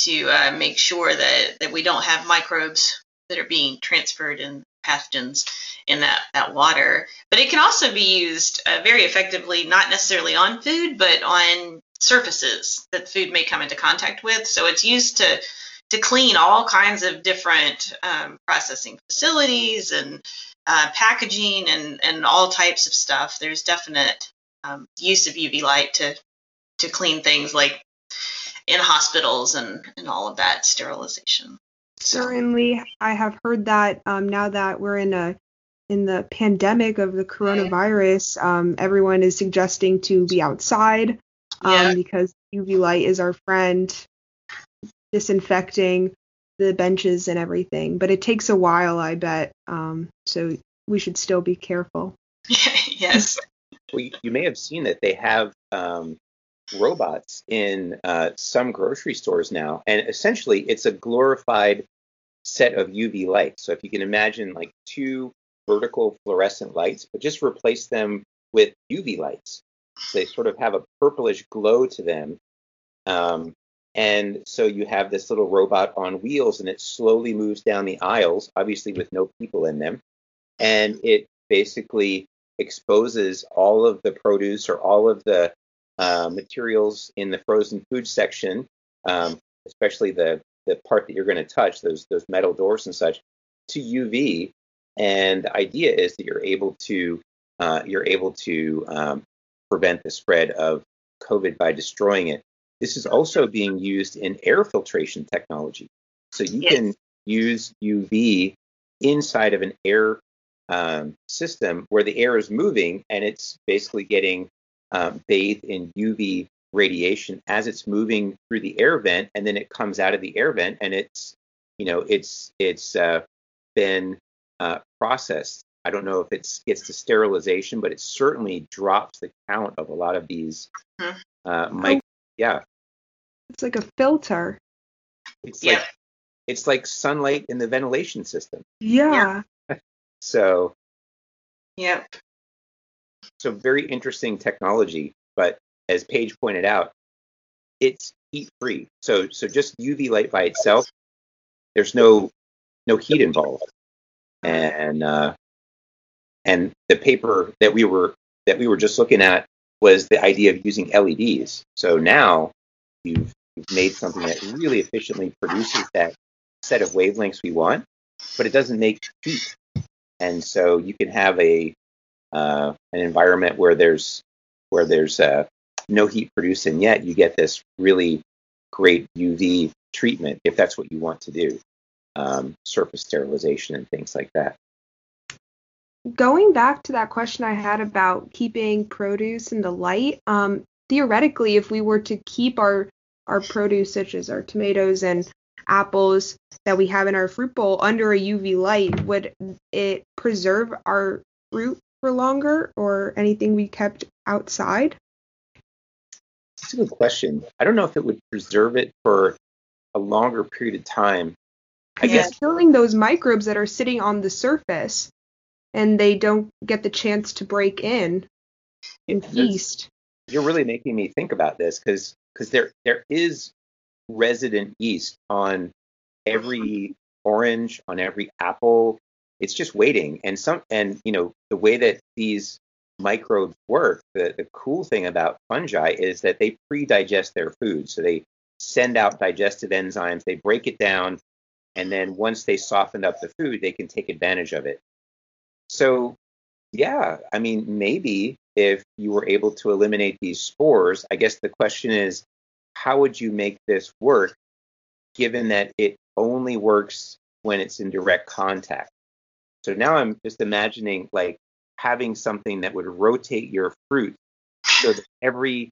to 0.00 0.28
uh, 0.28 0.52
make 0.52 0.78
sure 0.78 1.14
that 1.14 1.56
that 1.60 1.72
we 1.72 1.82
don't 1.82 2.04
have 2.04 2.26
microbes 2.26 3.02
that 3.28 3.38
are 3.38 3.44
being 3.44 3.78
transferred 3.80 4.40
and 4.40 4.62
pathogens 4.88 5.44
in 5.86 6.00
that, 6.00 6.22
that 6.34 6.54
water. 6.54 7.08
But 7.30 7.40
it 7.40 7.50
can 7.50 7.58
also 7.58 7.92
be 7.92 8.18
used 8.20 8.62
uh, 8.66 8.80
very 8.82 9.02
effectively, 9.02 9.64
not 9.64 9.90
necessarily 9.90 10.34
on 10.34 10.62
food, 10.62 10.98
but 10.98 11.22
on 11.22 11.80
surfaces 12.00 12.86
that 12.92 13.08
food 13.08 13.32
may 13.32 13.44
come 13.44 13.62
into 13.62 13.74
contact 13.74 14.22
with. 14.22 14.46
So 14.46 14.66
it's 14.66 14.84
used 14.84 15.18
to 15.18 15.40
to 15.90 15.98
clean 15.98 16.36
all 16.36 16.66
kinds 16.66 17.02
of 17.02 17.22
different 17.22 17.94
um, 18.02 18.38
processing 18.46 18.98
facilities 19.08 19.90
and 19.90 20.22
uh, 20.66 20.90
packaging 20.94 21.66
and, 21.66 21.98
and 22.04 22.26
all 22.26 22.50
types 22.50 22.86
of 22.86 22.92
stuff. 22.92 23.38
There's 23.38 23.62
definite 23.62 24.30
um, 24.64 24.86
use 24.98 25.26
of 25.26 25.34
UV 25.34 25.62
light 25.62 25.94
to 25.94 26.14
to 26.78 26.88
clean 26.88 27.22
things 27.22 27.54
like 27.54 27.82
in 28.66 28.78
hospitals 28.78 29.54
and, 29.54 29.84
and 29.96 30.08
all 30.08 30.28
of 30.28 30.36
that 30.36 30.64
sterilization. 30.66 31.58
So, 32.08 32.22
Certainly, 32.22 32.82
I 33.02 33.12
have 33.12 33.38
heard 33.44 33.66
that 33.66 34.00
um, 34.06 34.30
now 34.30 34.48
that 34.48 34.80
we're 34.80 34.96
in 34.96 35.12
a 35.12 35.36
in 35.90 36.06
the 36.06 36.26
pandemic 36.30 36.96
of 36.96 37.12
the 37.12 37.24
coronavirus, 37.24 38.42
um, 38.42 38.76
everyone 38.78 39.22
is 39.22 39.36
suggesting 39.36 40.00
to 40.02 40.26
be 40.26 40.40
outside 40.40 41.18
um, 41.60 41.72
Yeah. 41.72 41.94
because 41.94 42.32
UV 42.54 42.78
light 42.78 43.02
is 43.02 43.20
our 43.20 43.34
friend, 43.46 43.94
disinfecting 45.12 46.14
the 46.58 46.72
benches 46.72 47.28
and 47.28 47.38
everything. 47.38 47.98
But 47.98 48.10
it 48.10 48.22
takes 48.22 48.48
a 48.48 48.56
while, 48.56 48.98
I 48.98 49.14
bet. 49.14 49.52
Um, 49.66 50.08
so 50.24 50.56
we 50.86 50.98
should 50.98 51.18
still 51.18 51.42
be 51.42 51.56
careful. 51.56 52.14
yes. 52.48 53.38
Well, 53.92 54.00
you, 54.00 54.12
you 54.22 54.30
may 54.30 54.44
have 54.44 54.56
seen 54.56 54.84
that 54.84 55.00
they 55.02 55.12
have 55.12 55.52
um, 55.72 56.16
robots 56.78 57.42
in 57.48 58.00
uh, 58.02 58.30
some 58.38 58.72
grocery 58.72 59.14
stores 59.14 59.52
now, 59.52 59.82
and 59.86 60.08
essentially 60.08 60.60
it's 60.60 60.86
a 60.86 60.92
glorified 60.92 61.84
set 62.48 62.74
of 62.74 62.88
UV 62.88 63.26
lights. 63.26 63.64
So 63.64 63.72
if 63.72 63.82
you 63.82 63.90
can 63.90 64.02
imagine 64.02 64.54
like 64.54 64.72
two 64.86 65.32
vertical 65.68 66.16
fluorescent 66.24 66.74
lights, 66.74 67.06
but 67.12 67.20
just 67.20 67.42
replace 67.42 67.86
them 67.86 68.24
with 68.52 68.74
UV 68.90 69.18
lights. 69.18 69.62
They 70.14 70.24
sort 70.24 70.46
of 70.46 70.56
have 70.58 70.74
a 70.74 70.82
purplish 71.00 71.44
glow 71.50 71.86
to 71.86 72.02
them. 72.02 72.38
Um, 73.06 73.54
and 73.94 74.42
so 74.46 74.66
you 74.66 74.86
have 74.86 75.10
this 75.10 75.28
little 75.28 75.48
robot 75.48 75.92
on 75.96 76.20
wheels, 76.20 76.60
and 76.60 76.68
it 76.68 76.80
slowly 76.80 77.34
moves 77.34 77.62
down 77.62 77.84
the 77.84 78.00
aisles, 78.00 78.50
obviously 78.56 78.92
with 78.92 79.12
no 79.12 79.30
people 79.40 79.66
in 79.66 79.78
them. 79.78 80.00
And 80.58 81.00
it 81.02 81.26
basically 81.48 82.26
exposes 82.58 83.44
all 83.50 83.86
of 83.86 84.00
the 84.02 84.12
produce 84.12 84.68
or 84.68 84.78
all 84.80 85.08
of 85.08 85.22
the 85.24 85.52
uh, 85.98 86.30
materials 86.32 87.10
in 87.16 87.30
the 87.30 87.40
frozen 87.44 87.84
food 87.90 88.06
section, 88.06 88.66
um, 89.08 89.38
especially 89.66 90.12
the 90.12 90.40
the 90.68 90.80
part 90.86 91.06
that 91.06 91.14
you're 91.14 91.24
going 91.24 91.36
to 91.38 91.44
touch, 91.44 91.80
those 91.80 92.06
those 92.10 92.24
metal 92.28 92.52
doors 92.52 92.86
and 92.86 92.94
such, 92.94 93.20
to 93.68 93.80
UV. 93.80 94.52
And 94.98 95.44
the 95.44 95.56
idea 95.56 95.92
is 95.94 96.16
that 96.16 96.26
you're 96.26 96.44
able 96.44 96.76
to 96.80 97.20
uh, 97.58 97.82
you're 97.86 98.06
able 98.06 98.32
to 98.32 98.84
um, 98.88 99.22
prevent 99.70 100.02
the 100.02 100.10
spread 100.10 100.50
of 100.50 100.82
COVID 101.22 101.58
by 101.58 101.72
destroying 101.72 102.28
it. 102.28 102.42
This 102.80 102.96
is 102.96 103.06
also 103.06 103.46
being 103.46 103.78
used 103.78 104.16
in 104.16 104.38
air 104.42 104.64
filtration 104.64 105.24
technology. 105.24 105.88
So 106.32 106.44
you 106.44 106.60
Yes. 106.62 106.74
can 106.74 106.94
use 107.26 107.72
UV 107.82 108.54
inside 109.00 109.54
of 109.54 109.62
an 109.62 109.74
air 109.84 110.20
um, 110.68 111.14
system 111.28 111.86
where 111.88 112.02
the 112.02 112.16
air 112.18 112.36
is 112.36 112.50
moving 112.50 113.04
and 113.08 113.24
it's 113.24 113.56
basically 113.66 114.04
getting 114.04 114.48
um, 114.92 115.22
bathed 115.26 115.64
in 115.64 115.92
UV 115.96 116.46
radiation 116.72 117.42
as 117.46 117.66
it's 117.66 117.86
moving 117.86 118.36
through 118.48 118.60
the 118.60 118.80
air 118.80 118.98
vent, 118.98 119.28
and 119.34 119.46
then 119.46 119.56
it 119.56 119.68
comes 119.70 119.98
out 119.98 120.14
of 120.14 120.20
the 120.20 120.36
air 120.36 120.52
vent, 120.52 120.78
and 120.80 120.92
it's 120.94 121.34
you 121.78 121.86
know 121.86 122.00
it's 122.08 122.52
it's 122.58 122.96
uh, 122.96 123.22
been 123.74 124.18
uh, 124.60 124.78
processed. 124.98 125.62
I 125.84 125.90
don't 125.90 126.04
know 126.04 126.20
if 126.20 126.32
it 126.32 126.46
gets 126.66 126.86
to 126.88 126.92
sterilization, 126.92 127.80
but 127.80 127.92
it 127.92 128.00
certainly 128.00 128.66
drops 128.70 129.20
the 129.20 129.30
count 129.48 129.74
of 129.78 129.88
a 129.88 129.94
lot 129.94 130.16
of 130.16 130.26
these. 130.26 130.68
Mhm. 131.00 131.16
Uh, 131.44 131.68
mic- 131.70 132.02
yeah, 132.36 132.60
It's 133.50 133.62
like 133.62 133.76
a 133.76 133.82
filter. 133.96 134.58
it's 135.44 135.62
Yeah. 135.62 135.74
like 135.74 135.86
it's 136.46 136.66
like 136.66 136.86
sunlight 136.86 137.46
in 137.48 137.58
the 137.58 137.66
ventilation 137.66 138.24
system. 138.24 138.62
Yeah. 138.80 139.42
So 140.20 140.74
Yep. 141.76 142.16
so 143.38 143.52
very 143.52 143.86
interesting 143.86 144.36
technology, 144.36 145.12
but 145.36 145.58
as 145.88 146.04
Paige 146.04 146.34
pointed 146.40 146.64
out, 146.64 146.92
it's 147.80 148.12
heat 148.32 148.48
free. 148.60 148.88
So 149.02 149.28
so 149.28 149.48
just 149.48 149.76
UV 149.78 150.10
light 150.10 150.30
by 150.30 150.44
itself, 150.44 150.86
there's 151.74 151.94
no 151.94 152.30
no 152.86 152.96
heat 152.96 153.20
involved. 153.20 153.70
And 154.42 155.02
uh, 155.02 155.34
and 156.44 156.72
the 156.88 156.96
paper 156.96 157.52
that 157.60 157.74
we 157.74 157.84
were 157.84 158.14
that 158.46 158.58
we 158.58 158.66
were 158.66 158.76
just 158.76 158.98
looking 158.98 159.22
at 159.22 159.46
was 159.80 160.08
the 160.08 160.22
idea 160.22 160.50
of 160.50 160.64
using 160.64 160.88
LEDs. 160.88 161.62
So 161.76 161.98
now 161.98 162.50
you've, 163.04 163.32
made 163.72 163.92
something 163.92 164.22
that 164.22 164.40
really 164.52 164.78
efficiently 164.78 165.32
produces 165.42 165.84
that 165.92 166.14
set 166.62 166.80
of 166.80 166.90
wavelengths 166.90 167.42
we 167.42 167.50
want, 167.50 167.84
but 168.36 168.46
it 168.46 168.52
doesn't 168.52 168.78
make 168.78 169.00
heat. 169.24 169.56
And 170.20 170.44
so 170.44 170.78
you 170.78 170.94
can 170.94 171.08
have 171.08 171.40
a 171.40 171.74
uh, 172.32 172.74
an 172.92 173.00
environment 173.00 173.58
where 173.58 173.74
there's 173.74 174.22
where 174.70 174.84
there's 174.84 175.18
uh, 175.18 175.44
no 175.88 176.06
heat 176.06 176.30
produced, 176.34 176.66
and 176.66 176.82
yet 176.82 177.04
you 177.04 177.14
get 177.14 177.36
this 177.36 177.62
really 177.78 178.22
great 178.72 179.06
UV 179.16 179.72
treatment 179.92 180.38
if 180.44 180.56
that's 180.56 180.76
what 180.76 180.92
you 180.92 180.98
want 180.98 181.20
to 181.22 181.30
do, 181.30 181.58
um, 182.16 182.54
surface 182.64 183.02
sterilization 183.02 183.74
and 183.74 183.88
things 183.88 184.14
like 184.14 184.30
that. 184.34 184.56
Going 186.14 186.52
back 186.52 186.82
to 186.84 186.92
that 186.92 187.10
question 187.10 187.44
I 187.44 187.54
had 187.54 187.80
about 187.80 188.32
keeping 188.32 188.86
produce 188.86 189.52
in 189.52 189.60
the 189.60 189.70
light, 189.70 190.20
um, 190.26 190.62
theoretically, 190.88 191.56
if 191.56 191.70
we 191.70 191.80
were 191.80 192.00
to 192.00 192.16
keep 192.26 192.58
our 192.58 192.88
our 193.26 193.40
produce, 193.42 193.92
such 193.92 194.14
as 194.14 194.30
our 194.30 194.42
tomatoes 194.42 195.02
and 195.02 195.28
apples 195.68 196.36
that 196.64 196.78
we 196.78 196.86
have 196.86 197.08
in 197.08 197.14
our 197.14 197.28
fruit 197.28 197.54
bowl, 197.54 197.78
under 197.82 198.12
a 198.12 198.18
UV 198.18 198.56
light, 198.56 198.98
would 199.04 199.32
it 199.70 200.02
preserve 200.16 200.72
our 200.86 201.20
fruit 201.52 201.78
for 202.00 202.10
longer, 202.10 202.72
or 202.76 203.12
anything 203.16 203.54
we 203.54 203.68
kept 203.68 204.04
outside? 204.26 204.96
That's 206.68 206.74
a 206.74 206.84
good 206.84 206.90
question. 206.90 207.46
I 207.58 207.64
don't 207.64 207.76
know 207.76 207.86
if 207.86 207.96
it 207.96 208.04
would 208.04 208.18
preserve 208.30 208.76
it 208.76 208.92
for 209.02 209.38
a 209.94 209.98
longer 209.98 210.44
period 210.44 210.74
of 210.74 210.84
time. 210.84 211.34
I 211.96 212.02
Because 212.02 212.10
guess 212.12 212.38
killing 212.38 212.72
those 212.72 212.94
microbes 212.94 213.46
that 213.46 213.56
are 213.56 213.64
sitting 213.64 214.02
on 214.02 214.20
the 214.20 214.28
surface. 214.28 215.10
and 215.74 215.98
they 215.98 216.14
don't 216.16 216.50
get 216.64 216.82
the 216.82 216.90
chance 216.90 217.34
to 217.34 217.44
break 217.44 217.82
in 217.82 218.26
and 219.08 219.24
feast. 219.24 219.88
You're 220.28 220.42
really 220.42 220.64
making 220.64 220.94
me 220.94 221.08
think 221.08 221.32
about 221.32 221.56
this 221.56 221.78
because 221.78 222.14
because 222.34 222.50
there 222.50 222.70
there 222.84 223.04
is 223.08 223.52
resident 224.08 224.74
yeast 224.78 225.16
on 225.30 225.70
every 226.26 226.94
orange, 227.24 227.80
on 227.88 227.98
every 227.98 228.30
apple. 228.40 228.98
It's 229.40 229.54
just 229.54 229.74
waiting, 229.74 230.20
and 230.24 230.38
some 230.38 230.62
and 230.70 231.00
you 231.04 231.12
know 231.12 231.32
the 231.50 231.56
way 231.56 231.78
that 231.78 232.00
these 232.16 232.58
microbes 232.98 233.56
work. 233.68 234.02
The 234.14 234.34
the 234.36 234.46
cool 234.52 234.84
thing 234.84 235.06
about 235.06 235.38
fungi 235.48 235.94
is 235.98 236.20
that 236.22 236.38
they 236.38 236.56
pre-digest 236.68 237.34
their 237.34 237.50
food, 237.60 237.88
so 237.88 238.02
they 238.02 238.24
send 238.58 238.96
out 238.96 239.20
digestive 239.20 239.70
enzymes. 239.70 240.24
They 240.24 240.36
break 240.36 240.66
it 240.66 240.78
down, 240.78 241.18
and 241.76 241.90
then 241.90 242.16
once 242.16 242.44
they 242.44 242.56
soften 242.56 243.04
up 243.04 243.20
the 243.20 243.32
food, 243.38 243.60
they 243.60 243.72
can 243.72 243.88
take 243.88 244.08
advantage 244.08 244.52
of 244.52 244.66
it. 244.66 244.80
So 245.68 246.16
yeah, 246.72 247.18
I 247.32 247.38
mean, 247.38 247.78
maybe 247.78 248.36
if 248.56 248.82
you 248.96 249.12
were 249.12 249.28
able 249.28 249.52
to 249.52 249.70
eliminate 249.70 250.18
these 250.20 250.40
spores, 250.40 251.04
I 251.10 251.16
guess 251.16 251.38
the 251.40 251.48
question 251.48 251.90
is, 251.90 252.24
how 252.74 252.98
would 253.00 253.20
you 253.20 253.32
make 253.32 253.58
this 253.66 253.92
work, 254.00 254.34
given 255.14 255.48
that 255.48 255.72
it 255.78 255.96
only 256.16 256.56
works 256.56 257.16
when 257.42 257.60
it's 257.60 257.80
in 257.80 257.90
direct 257.90 258.26
contact? 258.26 258.90
So 259.64 259.74
now 259.74 259.96
I'm 259.96 260.18
just 260.24 260.40
imagining 260.40 261.08
like 261.12 261.38
having 261.78 262.14
something 262.14 262.60
that 262.62 262.74
would 262.74 262.86
rotate 262.86 263.50
your 263.50 263.72
fruit 263.88 264.14
so 264.64 264.92
that 264.92 265.04
every 265.22 265.70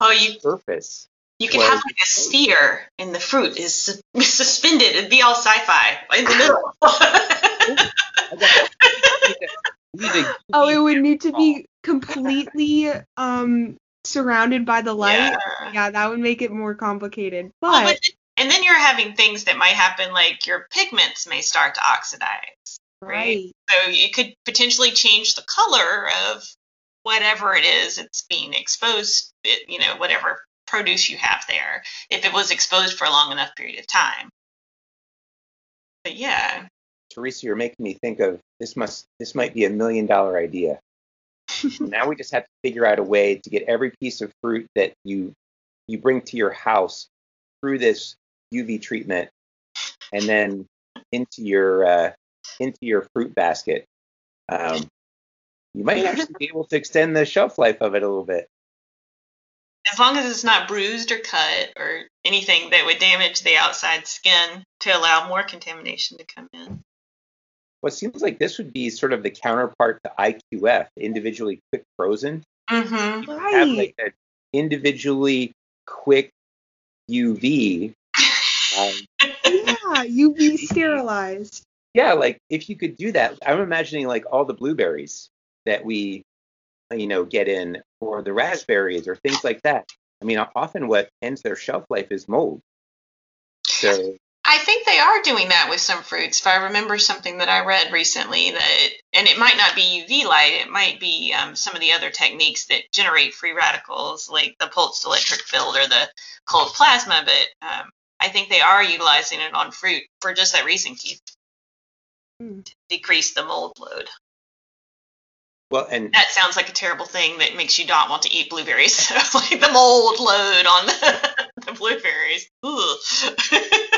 Oh, 0.00 0.10
you 0.10 0.38
surface. 0.40 1.06
you 1.38 1.48
could 1.48 1.58
Well- 1.58 1.70
have 1.70 1.82
like 1.86 1.96
a 2.02 2.06
sphere, 2.06 2.86
and 2.98 3.14
the 3.14 3.20
fruit 3.20 3.56
is 3.56 3.72
sus- 3.74 4.02
suspended. 4.20 4.94
It'd 4.96 5.08
be 5.10 5.22
all 5.22 5.34
sci-fi 5.34 5.98
in 6.18 6.24
the 6.24 6.36
middle. 6.36 6.72
We 9.96 10.06
need 10.08 10.24
a 10.26 10.34
Oh, 10.52 10.68
it 10.68 10.78
would 10.78 11.00
need 11.00 11.20
to 11.22 11.32
be 11.32 11.66
completely 11.84 12.90
um 13.16 13.76
surrounded 14.04 14.66
by 14.66 14.82
the 14.82 14.92
light. 14.92 15.16
Yeah. 15.30 15.72
Yeah, 15.72 15.90
that 15.90 16.10
would 16.10 16.18
make 16.18 16.42
it 16.42 16.50
more 16.50 16.74
complicated. 16.74 17.50
Well, 17.62 17.72
But 17.84 18.00
but- 18.02 18.10
and 18.36 18.50
then 18.50 18.64
you're 18.64 18.74
having 18.78 19.14
things 19.14 19.44
that 19.44 19.56
might 19.56 19.68
happen, 19.68 20.12
like 20.12 20.46
your 20.48 20.66
pigments 20.72 21.28
may 21.28 21.40
start 21.40 21.76
to 21.76 21.80
oxidize. 21.88 22.80
Right. 23.06 23.52
So 23.70 23.90
you 23.90 24.10
could 24.10 24.34
potentially 24.44 24.90
change 24.90 25.34
the 25.34 25.42
color 25.46 26.08
of 26.30 26.42
whatever 27.02 27.54
it 27.54 27.64
is 27.64 27.98
it's 27.98 28.22
being 28.28 28.54
exposed, 28.54 29.32
it- 29.44 29.68
you 29.68 29.78
know, 29.78 29.96
whatever 29.96 30.42
produce 30.66 31.08
you 31.10 31.16
have 31.16 31.44
there, 31.48 31.82
if 32.10 32.24
it 32.24 32.32
was 32.32 32.50
exposed 32.50 32.96
for 32.96 33.04
a 33.04 33.10
long 33.10 33.32
enough 33.32 33.54
period 33.56 33.78
of 33.78 33.86
time. 33.86 34.30
But 36.04 36.16
yeah, 36.16 36.66
Teresa, 37.14 37.46
you're 37.46 37.56
making 37.56 37.82
me 37.82 37.94
think 37.94 38.20
of 38.20 38.40
this 38.60 38.76
must 38.76 39.06
this 39.18 39.34
might 39.34 39.54
be 39.54 39.64
a 39.64 39.70
million 39.70 40.06
dollar 40.06 40.36
idea. 40.38 40.80
now 41.80 42.08
we 42.08 42.16
just 42.16 42.32
have 42.32 42.44
to 42.44 42.50
figure 42.62 42.86
out 42.86 42.98
a 42.98 43.02
way 43.02 43.36
to 43.36 43.50
get 43.50 43.64
every 43.64 43.92
piece 44.00 44.20
of 44.20 44.32
fruit 44.42 44.66
that 44.74 44.92
you 45.04 45.32
you 45.86 45.98
bring 45.98 46.22
to 46.22 46.36
your 46.36 46.50
house 46.50 47.08
through 47.60 47.78
this 47.78 48.16
UV 48.52 48.80
treatment 48.80 49.30
and 50.12 50.24
then 50.24 50.66
into 51.12 51.42
your 51.42 51.84
uh, 51.84 52.12
into 52.60 52.78
your 52.82 53.06
fruit 53.14 53.34
basket. 53.34 53.84
Um, 54.48 54.84
you 55.74 55.84
might 55.84 56.04
actually 56.04 56.34
be 56.38 56.46
able 56.46 56.64
to 56.66 56.76
extend 56.76 57.16
the 57.16 57.24
shelf 57.24 57.58
life 57.58 57.78
of 57.80 57.94
it 57.94 58.02
a 58.02 58.08
little 58.08 58.24
bit. 58.24 58.48
as 59.92 59.98
long 59.98 60.16
as 60.16 60.30
it's 60.30 60.44
not 60.44 60.68
bruised 60.68 61.12
or 61.12 61.18
cut 61.18 61.72
or 61.76 62.02
anything 62.24 62.70
that 62.70 62.86
would 62.86 62.98
damage 62.98 63.42
the 63.42 63.56
outside 63.56 64.06
skin 64.06 64.62
to 64.80 64.90
allow 64.96 65.28
more 65.28 65.42
contamination 65.42 66.18
to 66.18 66.24
come 66.24 66.48
in. 66.52 66.80
Well, 67.82 67.88
it 67.88 67.92
seems 67.96 68.22
like 68.22 68.38
this 68.38 68.56
would 68.58 68.72
be 68.72 68.88
sort 68.88 69.12
of 69.12 69.22
the 69.22 69.30
counterpart 69.30 70.00
to 70.04 70.12
IQF, 70.18 70.86
individually 70.98 71.60
quick 71.70 71.82
frozen. 71.98 72.42
Mm-hmm. 72.70 73.30
have 73.30 73.68
Right. 73.68 73.76
like 73.76 73.94
an 73.98 74.12
individually 74.52 75.52
quick 75.86 76.30
UV. 77.10 77.92
Um, 78.76 78.92
Yeah, 79.44 80.04
UV 80.04 80.58
sterilized. 80.58 81.62
Yeah, 81.94 82.12
like 82.14 82.38
if 82.50 82.68
you 82.68 82.76
could 82.76 82.96
do 82.96 83.12
that, 83.12 83.38
I'm 83.46 83.60
imagining 83.60 84.06
like 84.06 84.24
all 84.30 84.44
the 84.44 84.54
blueberries 84.54 85.30
that 85.64 85.84
we, 85.84 86.24
you 86.92 87.06
know, 87.06 87.24
get 87.24 87.48
in, 87.48 87.80
or 88.00 88.22
the 88.22 88.32
raspberries, 88.32 89.08
or 89.08 89.16
things 89.16 89.44
like 89.44 89.62
that. 89.62 89.86
I 90.20 90.24
mean, 90.24 90.38
often 90.54 90.88
what 90.88 91.08
ends 91.22 91.42
their 91.42 91.56
shelf 91.56 91.84
life 91.88 92.08
is 92.10 92.28
mold. 92.28 92.60
So 93.66 94.16
I 94.44 94.58
think 94.58 94.84
they 94.84 94.98
are 94.98 95.22
doing 95.22 95.48
that 95.48 95.68
with 95.70 95.80
some 95.80 96.02
fruits. 96.02 96.40
If 96.40 96.46
I 96.46 96.64
remember 96.64 96.98
something 96.98 97.38
that 97.38 97.48
I 97.48 97.64
read 97.64 97.92
recently, 97.92 98.50
that 98.50 98.88
and 99.12 99.26
it 99.26 99.38
might 99.38 99.56
not 99.56 99.74
be 99.74 100.04
UV 100.06 100.26
light, 100.26 100.60
it 100.60 100.70
might 100.70 101.00
be 101.00 101.32
um, 101.32 101.54
some 101.54 101.74
of 101.74 101.80
the 101.80 101.92
other 101.92 102.10
techniques 102.10 102.66
that 102.66 102.90
generate 102.92 103.34
free 103.34 103.52
radicals, 103.52 104.28
like 104.28 104.56
the 104.58 104.66
pulsed 104.66 105.06
electric 105.06 105.40
field 105.42 105.76
or 105.76 105.86
the 105.86 106.08
cold 106.46 106.74
plasma. 106.74 107.24
But 107.24 107.68
um, 107.68 107.90
I 108.20 108.28
think 108.28 108.48
they 108.48 108.60
are 108.60 108.82
utilizing 108.82 109.40
it 109.40 109.54
on 109.54 109.70
fruit 109.70 110.02
for 110.20 110.34
just 110.34 110.52
that 110.52 110.66
reason, 110.66 110.94
Keith, 110.94 111.22
Hmm. 112.40 112.60
to 112.62 112.74
decrease 112.88 113.34
the 113.34 113.44
mold 113.44 113.78
load. 113.78 114.08
well, 115.70 115.86
and 115.90 116.12
That 116.12 116.28
sounds 116.30 116.56
like 116.56 116.68
a 116.68 116.72
terrible 116.72 117.06
thing 117.06 117.38
that 117.38 117.56
makes 117.56 117.78
you 117.78 117.86
not 117.86 118.10
want 118.10 118.22
to 118.22 118.32
eat 118.32 118.50
blueberries. 118.50 118.96
So 119.08 119.38
like 119.38 119.60
the 119.60 119.70
mold 119.72 120.18
load 120.20 120.66
on 120.66 120.86
the, 120.86 121.48
the 121.66 121.72
blueberries. 121.72 122.48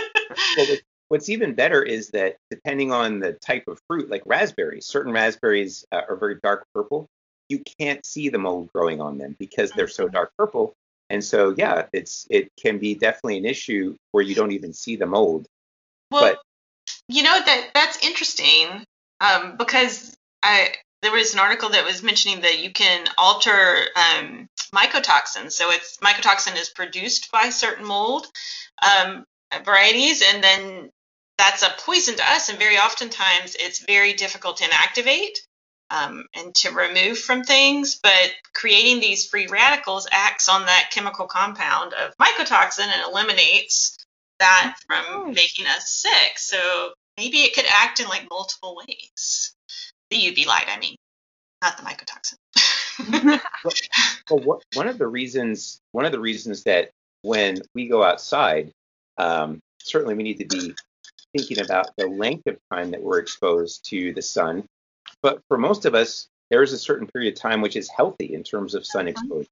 Well, 0.57 0.67
what's 1.09 1.29
even 1.29 1.55
better 1.55 1.83
is 1.83 2.11
that 2.11 2.37
depending 2.51 2.93
on 2.93 3.21
the 3.21 3.33
type 3.35 3.69
of 3.69 3.81
fruit, 3.89 4.11
like 4.11 4.23
raspberries, 4.27 4.87
certain 4.87 5.13
raspberries 5.13 5.85
uh, 5.93 6.03
are 6.09 6.17
very 6.17 6.37
dark 6.43 6.67
purple. 6.75 7.09
You 7.49 7.63
can't 7.81 8.05
see 8.05 8.29
the 8.29 8.39
mold 8.39 8.71
growing 8.75 9.01
on 9.01 9.17
them 9.19 9.37
because 9.39 9.71
they're 9.73 9.89
so 9.89 10.09
dark 10.09 10.33
purple. 10.37 10.75
And 11.09 11.23
so, 11.25 11.55
yeah, 11.57 11.87
it's 11.93 12.27
it 12.29 12.51
can 12.61 12.79
be 12.79 12.95
definitely 12.95 13.39
an 13.39 13.47
issue 13.47 13.97
where 14.13 14.25
you 14.25 14.35
don't 14.35 14.51
even 14.53 14.73
see 14.73 14.97
the 14.97 15.07
mold. 15.07 15.47
Well, 16.11 16.23
But- 16.35 16.43
you 17.09 17.23
know 17.23 17.41
that 17.45 17.71
that's 17.75 18.05
interesting 18.05 18.85
um, 19.21 19.57
because 19.57 20.17
I 20.43 20.71
there 21.03 21.13
was 21.13 21.35
an 21.35 21.41
article 21.41 21.69
that 21.71 21.85
was 21.85 22.03
mentioning 22.03 22.41
that 22.41 22.59
you 22.59 22.73
can 22.73 23.07
alter 23.19 23.87
um, 23.95 24.49
mycotoxins. 24.75 25.53
So 25.53 25.71
it's 25.71 25.99
mycotoxin 25.99 26.59
is 26.59 26.71
produced 26.71 27.31
by 27.31 27.51
certain 27.51 27.87
mold 27.87 28.27
um, 28.83 29.25
varieties, 29.65 30.23
and 30.23 30.43
then 30.43 30.91
that's 31.39 31.63
a 31.63 31.75
poison 31.79 32.17
to 32.17 32.31
us. 32.31 32.49
And 32.49 32.59
very 32.59 32.79
oftentimes 32.79 33.57
it's 33.59 33.85
very 33.85 34.15
difficult 34.15 34.57
to 34.59 34.65
inactivate 34.65 35.37
um, 35.91 36.25
and 36.35 36.55
to 36.57 36.71
remove 36.71 37.19
from 37.19 37.45
things. 37.45 38.01
But 38.03 38.33
creating 38.55 39.01
these 39.01 39.29
free 39.29 39.47
radicals 39.47 40.09
acts 40.11 40.49
on 40.49 40.67
that 40.67 40.91
chemical 40.91 41.27
compound 41.27 41.93
of 41.93 42.17
mycotoxin 42.17 42.87
and 42.87 43.13
eliminates 43.13 43.97
that 44.39 44.77
from 44.87 45.33
making 45.33 45.67
us 45.67 45.89
sick. 45.91 46.39
So 46.39 46.93
maybe 47.17 47.39
it 47.39 47.55
could 47.55 47.67
act 47.69 48.01
in 48.01 48.09
like 48.09 48.27
multiple 48.31 48.77
ways. 48.77 49.55
The 50.11 50.17
UV 50.17 50.47
light, 50.47 50.67
I 50.69 50.79
mean, 50.79 50.97
not 51.63 51.77
the 51.77 51.83
mycotoxin. 51.83 53.41
Well, 54.29 54.41
what, 54.41 54.63
one 54.75 54.89
of 54.89 54.99
the 54.99 55.07
reasons 55.07 55.81
one 55.93 56.05
of 56.05 56.11
the 56.11 56.19
reasons 56.19 56.65
that 56.65 56.91
when 57.23 57.59
we 57.75 57.89
go 57.89 58.03
outside, 58.03 58.73
um, 59.19 59.61
certainly 59.83 60.15
we 60.15 60.25
need 60.25 60.39
to 60.39 60.47
be 60.47 60.75
thinking 61.37 61.61
about 61.65 61.91
the 61.97 62.07
length 62.07 62.47
of 62.47 62.57
time 62.73 62.91
that 62.91 63.03
we're 63.03 63.19
exposed 63.19 63.89
to 63.91 64.13
the 64.15 64.23
sun. 64.23 64.65
But 65.23 65.41
for 65.49 65.59
most 65.59 65.85
of 65.85 65.95
us, 65.95 66.29
there 66.51 66.63
is 66.63 66.73
a 66.73 66.79
certain 66.79 67.07
period 67.07 67.35
of 67.35 67.41
time 67.41 67.61
which 67.61 67.77
is 67.77 67.89
healthy 67.89 68.35
in 68.35 68.43
terms 68.43 68.75
of 68.75 68.87
sun 68.87 69.09
exposure. 69.09 69.49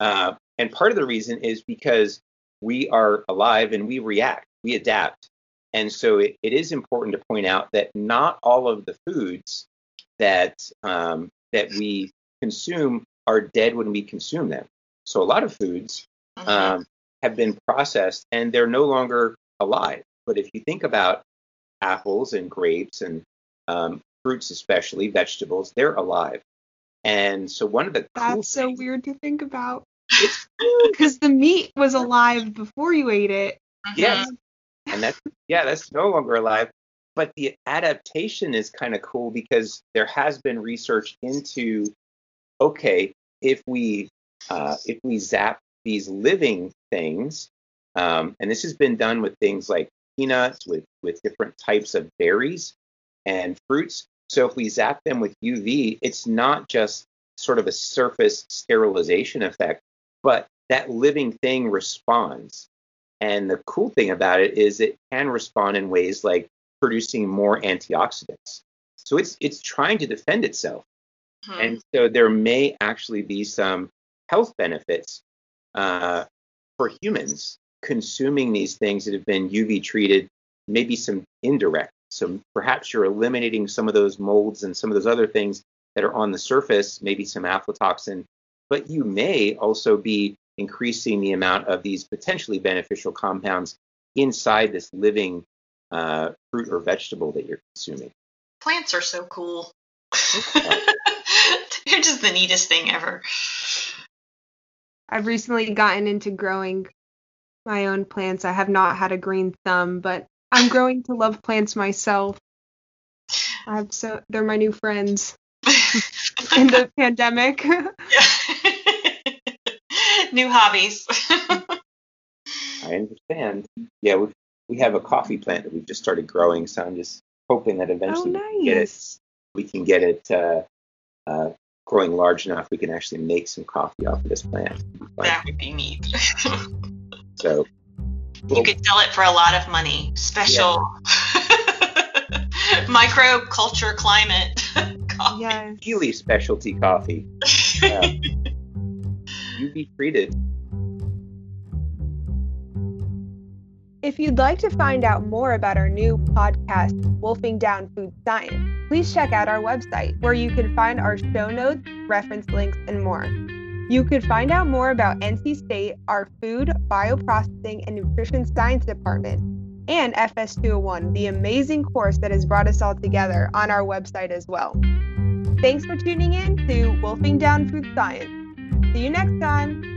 Uh, 0.00 0.34
and 0.58 0.70
part 0.70 0.90
of 0.90 0.96
the 0.96 1.06
reason 1.06 1.38
is 1.38 1.62
because 1.62 2.20
we 2.62 2.88
are 2.88 3.24
alive 3.28 3.72
and 3.72 3.86
we 3.86 3.98
react, 3.98 4.46
we 4.64 4.74
adapt. 4.76 5.28
And 5.74 5.90
so 5.92 6.18
it, 6.18 6.36
it 6.42 6.52
is 6.52 6.72
important 6.72 7.16
to 7.16 7.22
point 7.28 7.46
out 7.46 7.68
that 7.72 7.90
not 7.94 8.38
all 8.42 8.68
of 8.68 8.84
the 8.86 8.96
foods 9.06 9.66
that 10.18 10.54
um, 10.82 11.28
that 11.52 11.70
we 11.70 12.10
consume 12.40 13.04
are 13.26 13.40
dead 13.40 13.74
when 13.74 13.90
we 13.92 14.02
consume 14.02 14.48
them. 14.48 14.66
So 15.04 15.22
a 15.22 15.24
lot 15.24 15.42
of 15.44 15.54
foods 15.56 16.06
Mhm. 16.38 16.48
um, 16.48 16.86
have 17.22 17.36
been 17.36 17.58
processed 17.68 18.24
and 18.32 18.52
they're 18.52 18.66
no 18.66 18.84
longer 18.86 19.34
alive. 19.60 20.02
But 20.26 20.38
if 20.38 20.48
you 20.54 20.60
think 20.60 20.82
about 20.82 21.22
apples 21.82 22.32
and 22.32 22.50
grapes 22.50 23.02
and 23.02 23.22
um, 23.68 24.00
fruits, 24.24 24.50
especially 24.50 25.08
vegetables, 25.08 25.72
they're 25.76 25.94
alive. 25.94 26.40
And 27.04 27.50
so 27.50 27.66
one 27.66 27.86
of 27.86 27.92
the 27.92 28.06
cool 28.14 28.36
That's 28.36 28.48
so 28.48 28.66
things- 28.68 28.78
weird 28.78 29.04
to 29.04 29.14
think 29.14 29.42
about. 29.42 29.84
It's 30.10 30.48
Because 30.90 31.18
the 31.18 31.28
meat 31.28 31.72
was 31.76 31.94
alive 31.94 32.52
before 32.54 32.92
you 32.92 33.10
ate 33.10 33.30
it. 33.30 33.58
Yes. 33.96 34.30
and 34.86 35.02
that's 35.02 35.20
yeah, 35.48 35.64
that's 35.64 35.92
no 35.92 36.08
longer 36.10 36.34
alive. 36.34 36.70
But 37.14 37.32
the 37.36 37.54
adaptation 37.66 38.54
is 38.54 38.70
kind 38.70 38.94
of 38.94 39.02
cool 39.02 39.30
because 39.30 39.82
there 39.94 40.06
has 40.06 40.40
been 40.40 40.58
research 40.58 41.16
into 41.22 41.86
okay, 42.60 43.12
if 43.40 43.62
we 43.66 44.08
uh, 44.50 44.76
if 44.86 44.98
we 45.02 45.18
zap 45.18 45.58
these 45.84 46.08
living 46.08 46.72
things, 46.90 47.50
um, 47.96 48.36
and 48.40 48.50
this 48.50 48.62
has 48.62 48.74
been 48.74 48.96
done 48.96 49.20
with 49.20 49.36
things 49.40 49.68
like 49.68 49.88
peanuts, 50.16 50.66
with 50.66 50.84
with 51.02 51.20
different 51.22 51.54
types 51.58 51.94
of 51.94 52.08
berries 52.18 52.74
and 53.26 53.58
fruits, 53.68 54.06
So 54.28 54.46
if 54.46 54.56
we 54.56 54.68
zap 54.68 55.00
them 55.04 55.20
with 55.20 55.34
UV, 55.44 55.98
it's 56.02 56.26
not 56.26 56.68
just 56.68 57.04
sort 57.36 57.58
of 57.58 57.66
a 57.66 57.72
surface 57.72 58.44
sterilization 58.48 59.42
effect, 59.42 59.82
but 60.22 60.46
that 60.68 60.90
living 60.90 61.32
thing 61.32 61.70
responds. 61.70 62.68
And 63.20 63.48
the 63.48 63.58
cool 63.66 63.90
thing 63.90 64.10
about 64.10 64.40
it 64.40 64.58
is 64.58 64.80
it 64.80 64.96
can 65.12 65.28
respond 65.28 65.76
in 65.76 65.90
ways 65.90 66.24
like 66.24 66.48
producing 66.80 67.28
more 67.28 67.60
antioxidants. 67.60 68.62
So 68.96 69.18
it's 69.18 69.36
it's 69.40 69.60
trying 69.60 69.98
to 69.98 70.06
defend 70.06 70.44
itself. 70.44 70.84
Hmm. 71.44 71.60
And 71.60 71.82
so 71.94 72.08
there 72.08 72.28
may 72.28 72.76
actually 72.80 73.22
be 73.22 73.44
some 73.44 73.90
health 74.28 74.52
benefits 74.56 75.22
uh, 75.74 76.24
for 76.76 76.90
humans 77.00 77.58
consuming 77.82 78.52
these 78.52 78.76
things 78.76 79.04
that 79.04 79.14
have 79.14 79.26
been 79.26 79.50
UV 79.50 79.82
treated, 79.82 80.28
maybe 80.68 80.96
some 80.96 81.24
indirect. 81.42 81.92
So 82.10 82.40
perhaps 82.54 82.92
you're 82.92 83.04
eliminating 83.04 83.68
some 83.68 83.88
of 83.88 83.94
those 83.94 84.18
molds 84.18 84.62
and 84.62 84.76
some 84.76 84.90
of 84.90 84.94
those 84.94 85.06
other 85.06 85.26
things 85.26 85.62
that 85.94 86.04
are 86.04 86.14
on 86.14 86.30
the 86.30 86.38
surface, 86.38 87.02
maybe 87.02 87.24
some 87.24 87.42
aflatoxin, 87.42 88.24
but 88.72 88.88
you 88.88 89.04
may 89.04 89.54
also 89.56 89.98
be 89.98 90.34
increasing 90.56 91.20
the 91.20 91.32
amount 91.32 91.68
of 91.68 91.82
these 91.82 92.04
potentially 92.04 92.58
beneficial 92.58 93.12
compounds 93.12 93.76
inside 94.16 94.72
this 94.72 94.88
living 94.94 95.44
uh, 95.90 96.30
fruit 96.50 96.70
or 96.70 96.78
vegetable 96.78 97.32
that 97.32 97.44
you're 97.44 97.60
consuming. 97.74 98.10
Plants 98.62 98.94
are 98.94 99.02
so 99.02 99.24
cool. 99.24 99.70
They're 100.54 102.00
just 102.00 102.22
the 102.22 102.32
neatest 102.32 102.70
thing 102.70 102.90
ever. 102.90 103.20
I've 105.06 105.26
recently 105.26 105.74
gotten 105.74 106.06
into 106.06 106.30
growing 106.30 106.86
my 107.66 107.88
own 107.88 108.06
plants. 108.06 108.46
I 108.46 108.52
have 108.52 108.70
not 108.70 108.96
had 108.96 109.12
a 109.12 109.18
green 109.18 109.54
thumb, 109.66 110.00
but 110.00 110.24
I'm 110.50 110.70
growing 110.70 111.02
to 111.02 111.12
love 111.12 111.42
plants 111.42 111.76
myself. 111.76 112.38
I 113.66 113.76
have 113.76 113.92
so 113.92 114.22
they're 114.30 114.42
my 114.42 114.56
new 114.56 114.72
friends 114.72 115.36
in 116.56 116.68
the 116.68 116.90
pandemic. 116.96 117.66
New 120.32 120.48
hobbies. 120.50 121.06
I 122.84 122.94
understand. 122.94 123.66
Yeah, 124.00 124.16
we 124.16 124.28
we 124.68 124.78
have 124.78 124.94
a 124.94 125.00
coffee 125.00 125.38
plant 125.38 125.64
that 125.64 125.72
we've 125.72 125.86
just 125.86 126.02
started 126.02 126.26
growing, 126.26 126.66
so 126.66 126.82
I'm 126.82 126.96
just 126.96 127.20
hoping 127.48 127.78
that 127.78 127.90
eventually 127.90 128.34
oh, 128.34 128.60
nice. 128.60 129.18
we, 129.54 129.64
can 129.64 129.84
get 129.84 130.02
it, 130.02 130.22
we 130.24 130.24
can 130.24 130.30
get 130.30 130.30
it 130.30 130.30
uh, 130.30 130.62
uh, 131.26 131.50
growing 131.86 132.12
large 132.12 132.46
enough 132.46 132.68
we 132.70 132.78
can 132.78 132.90
actually 132.90 133.20
make 133.20 133.48
some 133.48 133.64
coffee 133.64 134.06
off 134.06 134.24
of 134.24 134.28
this 134.28 134.42
plant. 134.42 134.82
That 135.18 135.42
would 135.44 135.58
be 135.58 135.72
neat. 135.72 136.06
so 137.34 137.66
well, 138.44 138.58
you 138.58 138.62
could 138.64 138.84
sell 138.84 139.00
it 139.00 139.12
for 139.12 139.22
a 139.24 139.30
lot 139.30 139.54
of 139.54 139.68
money. 139.68 140.12
Special 140.16 140.82
yeah. 141.04 141.42
microculture 142.86 143.94
climate 143.96 144.64
coffee. 145.08 145.40
Yes. 145.40 145.78
Really 145.86 146.12
specialty 146.12 146.74
coffee. 146.74 147.26
Uh, 147.82 148.12
UV 149.62 149.88
treated. 149.96 150.34
If 154.02 154.18
you'd 154.18 154.36
like 154.36 154.58
to 154.58 154.70
find 154.70 155.04
out 155.04 155.26
more 155.26 155.52
about 155.52 155.76
our 155.76 155.88
new 155.88 156.18
podcast, 156.18 157.00
Wolfing 157.20 157.56
Down 157.56 157.88
Food 157.94 158.12
Science, 158.26 158.88
please 158.88 159.14
check 159.14 159.32
out 159.32 159.46
our 159.46 159.60
website 159.60 160.20
where 160.20 160.34
you 160.34 160.50
can 160.50 160.74
find 160.74 160.98
our 160.98 161.16
show 161.16 161.50
notes, 161.50 161.82
reference 162.08 162.50
links, 162.50 162.76
and 162.88 163.04
more. 163.04 163.26
You 163.88 164.02
could 164.02 164.24
find 164.24 164.50
out 164.50 164.66
more 164.66 164.90
about 164.90 165.20
NC 165.20 165.56
State, 165.56 165.94
our 166.08 166.28
Food, 166.40 166.72
Bioprocessing, 166.88 167.84
and 167.86 167.94
Nutrition 167.94 168.44
Science 168.44 168.84
Department, 168.84 169.40
and 169.88 170.14
FS201, 170.14 171.14
the 171.14 171.26
amazing 171.26 171.84
course 171.84 172.18
that 172.18 172.32
has 172.32 172.44
brought 172.44 172.66
us 172.66 172.82
all 172.82 172.96
together, 172.96 173.50
on 173.54 173.70
our 173.70 173.82
website 173.82 174.30
as 174.30 174.48
well. 174.48 174.72
Thanks 175.60 175.84
for 175.84 175.96
tuning 175.96 176.34
in 176.34 176.56
to 176.66 177.00
Wolfing 177.00 177.38
Down 177.38 177.68
Food 177.68 177.86
Science. 177.94 178.41
See 178.90 179.04
you 179.04 179.10
next 179.10 179.38
time. 179.40 179.92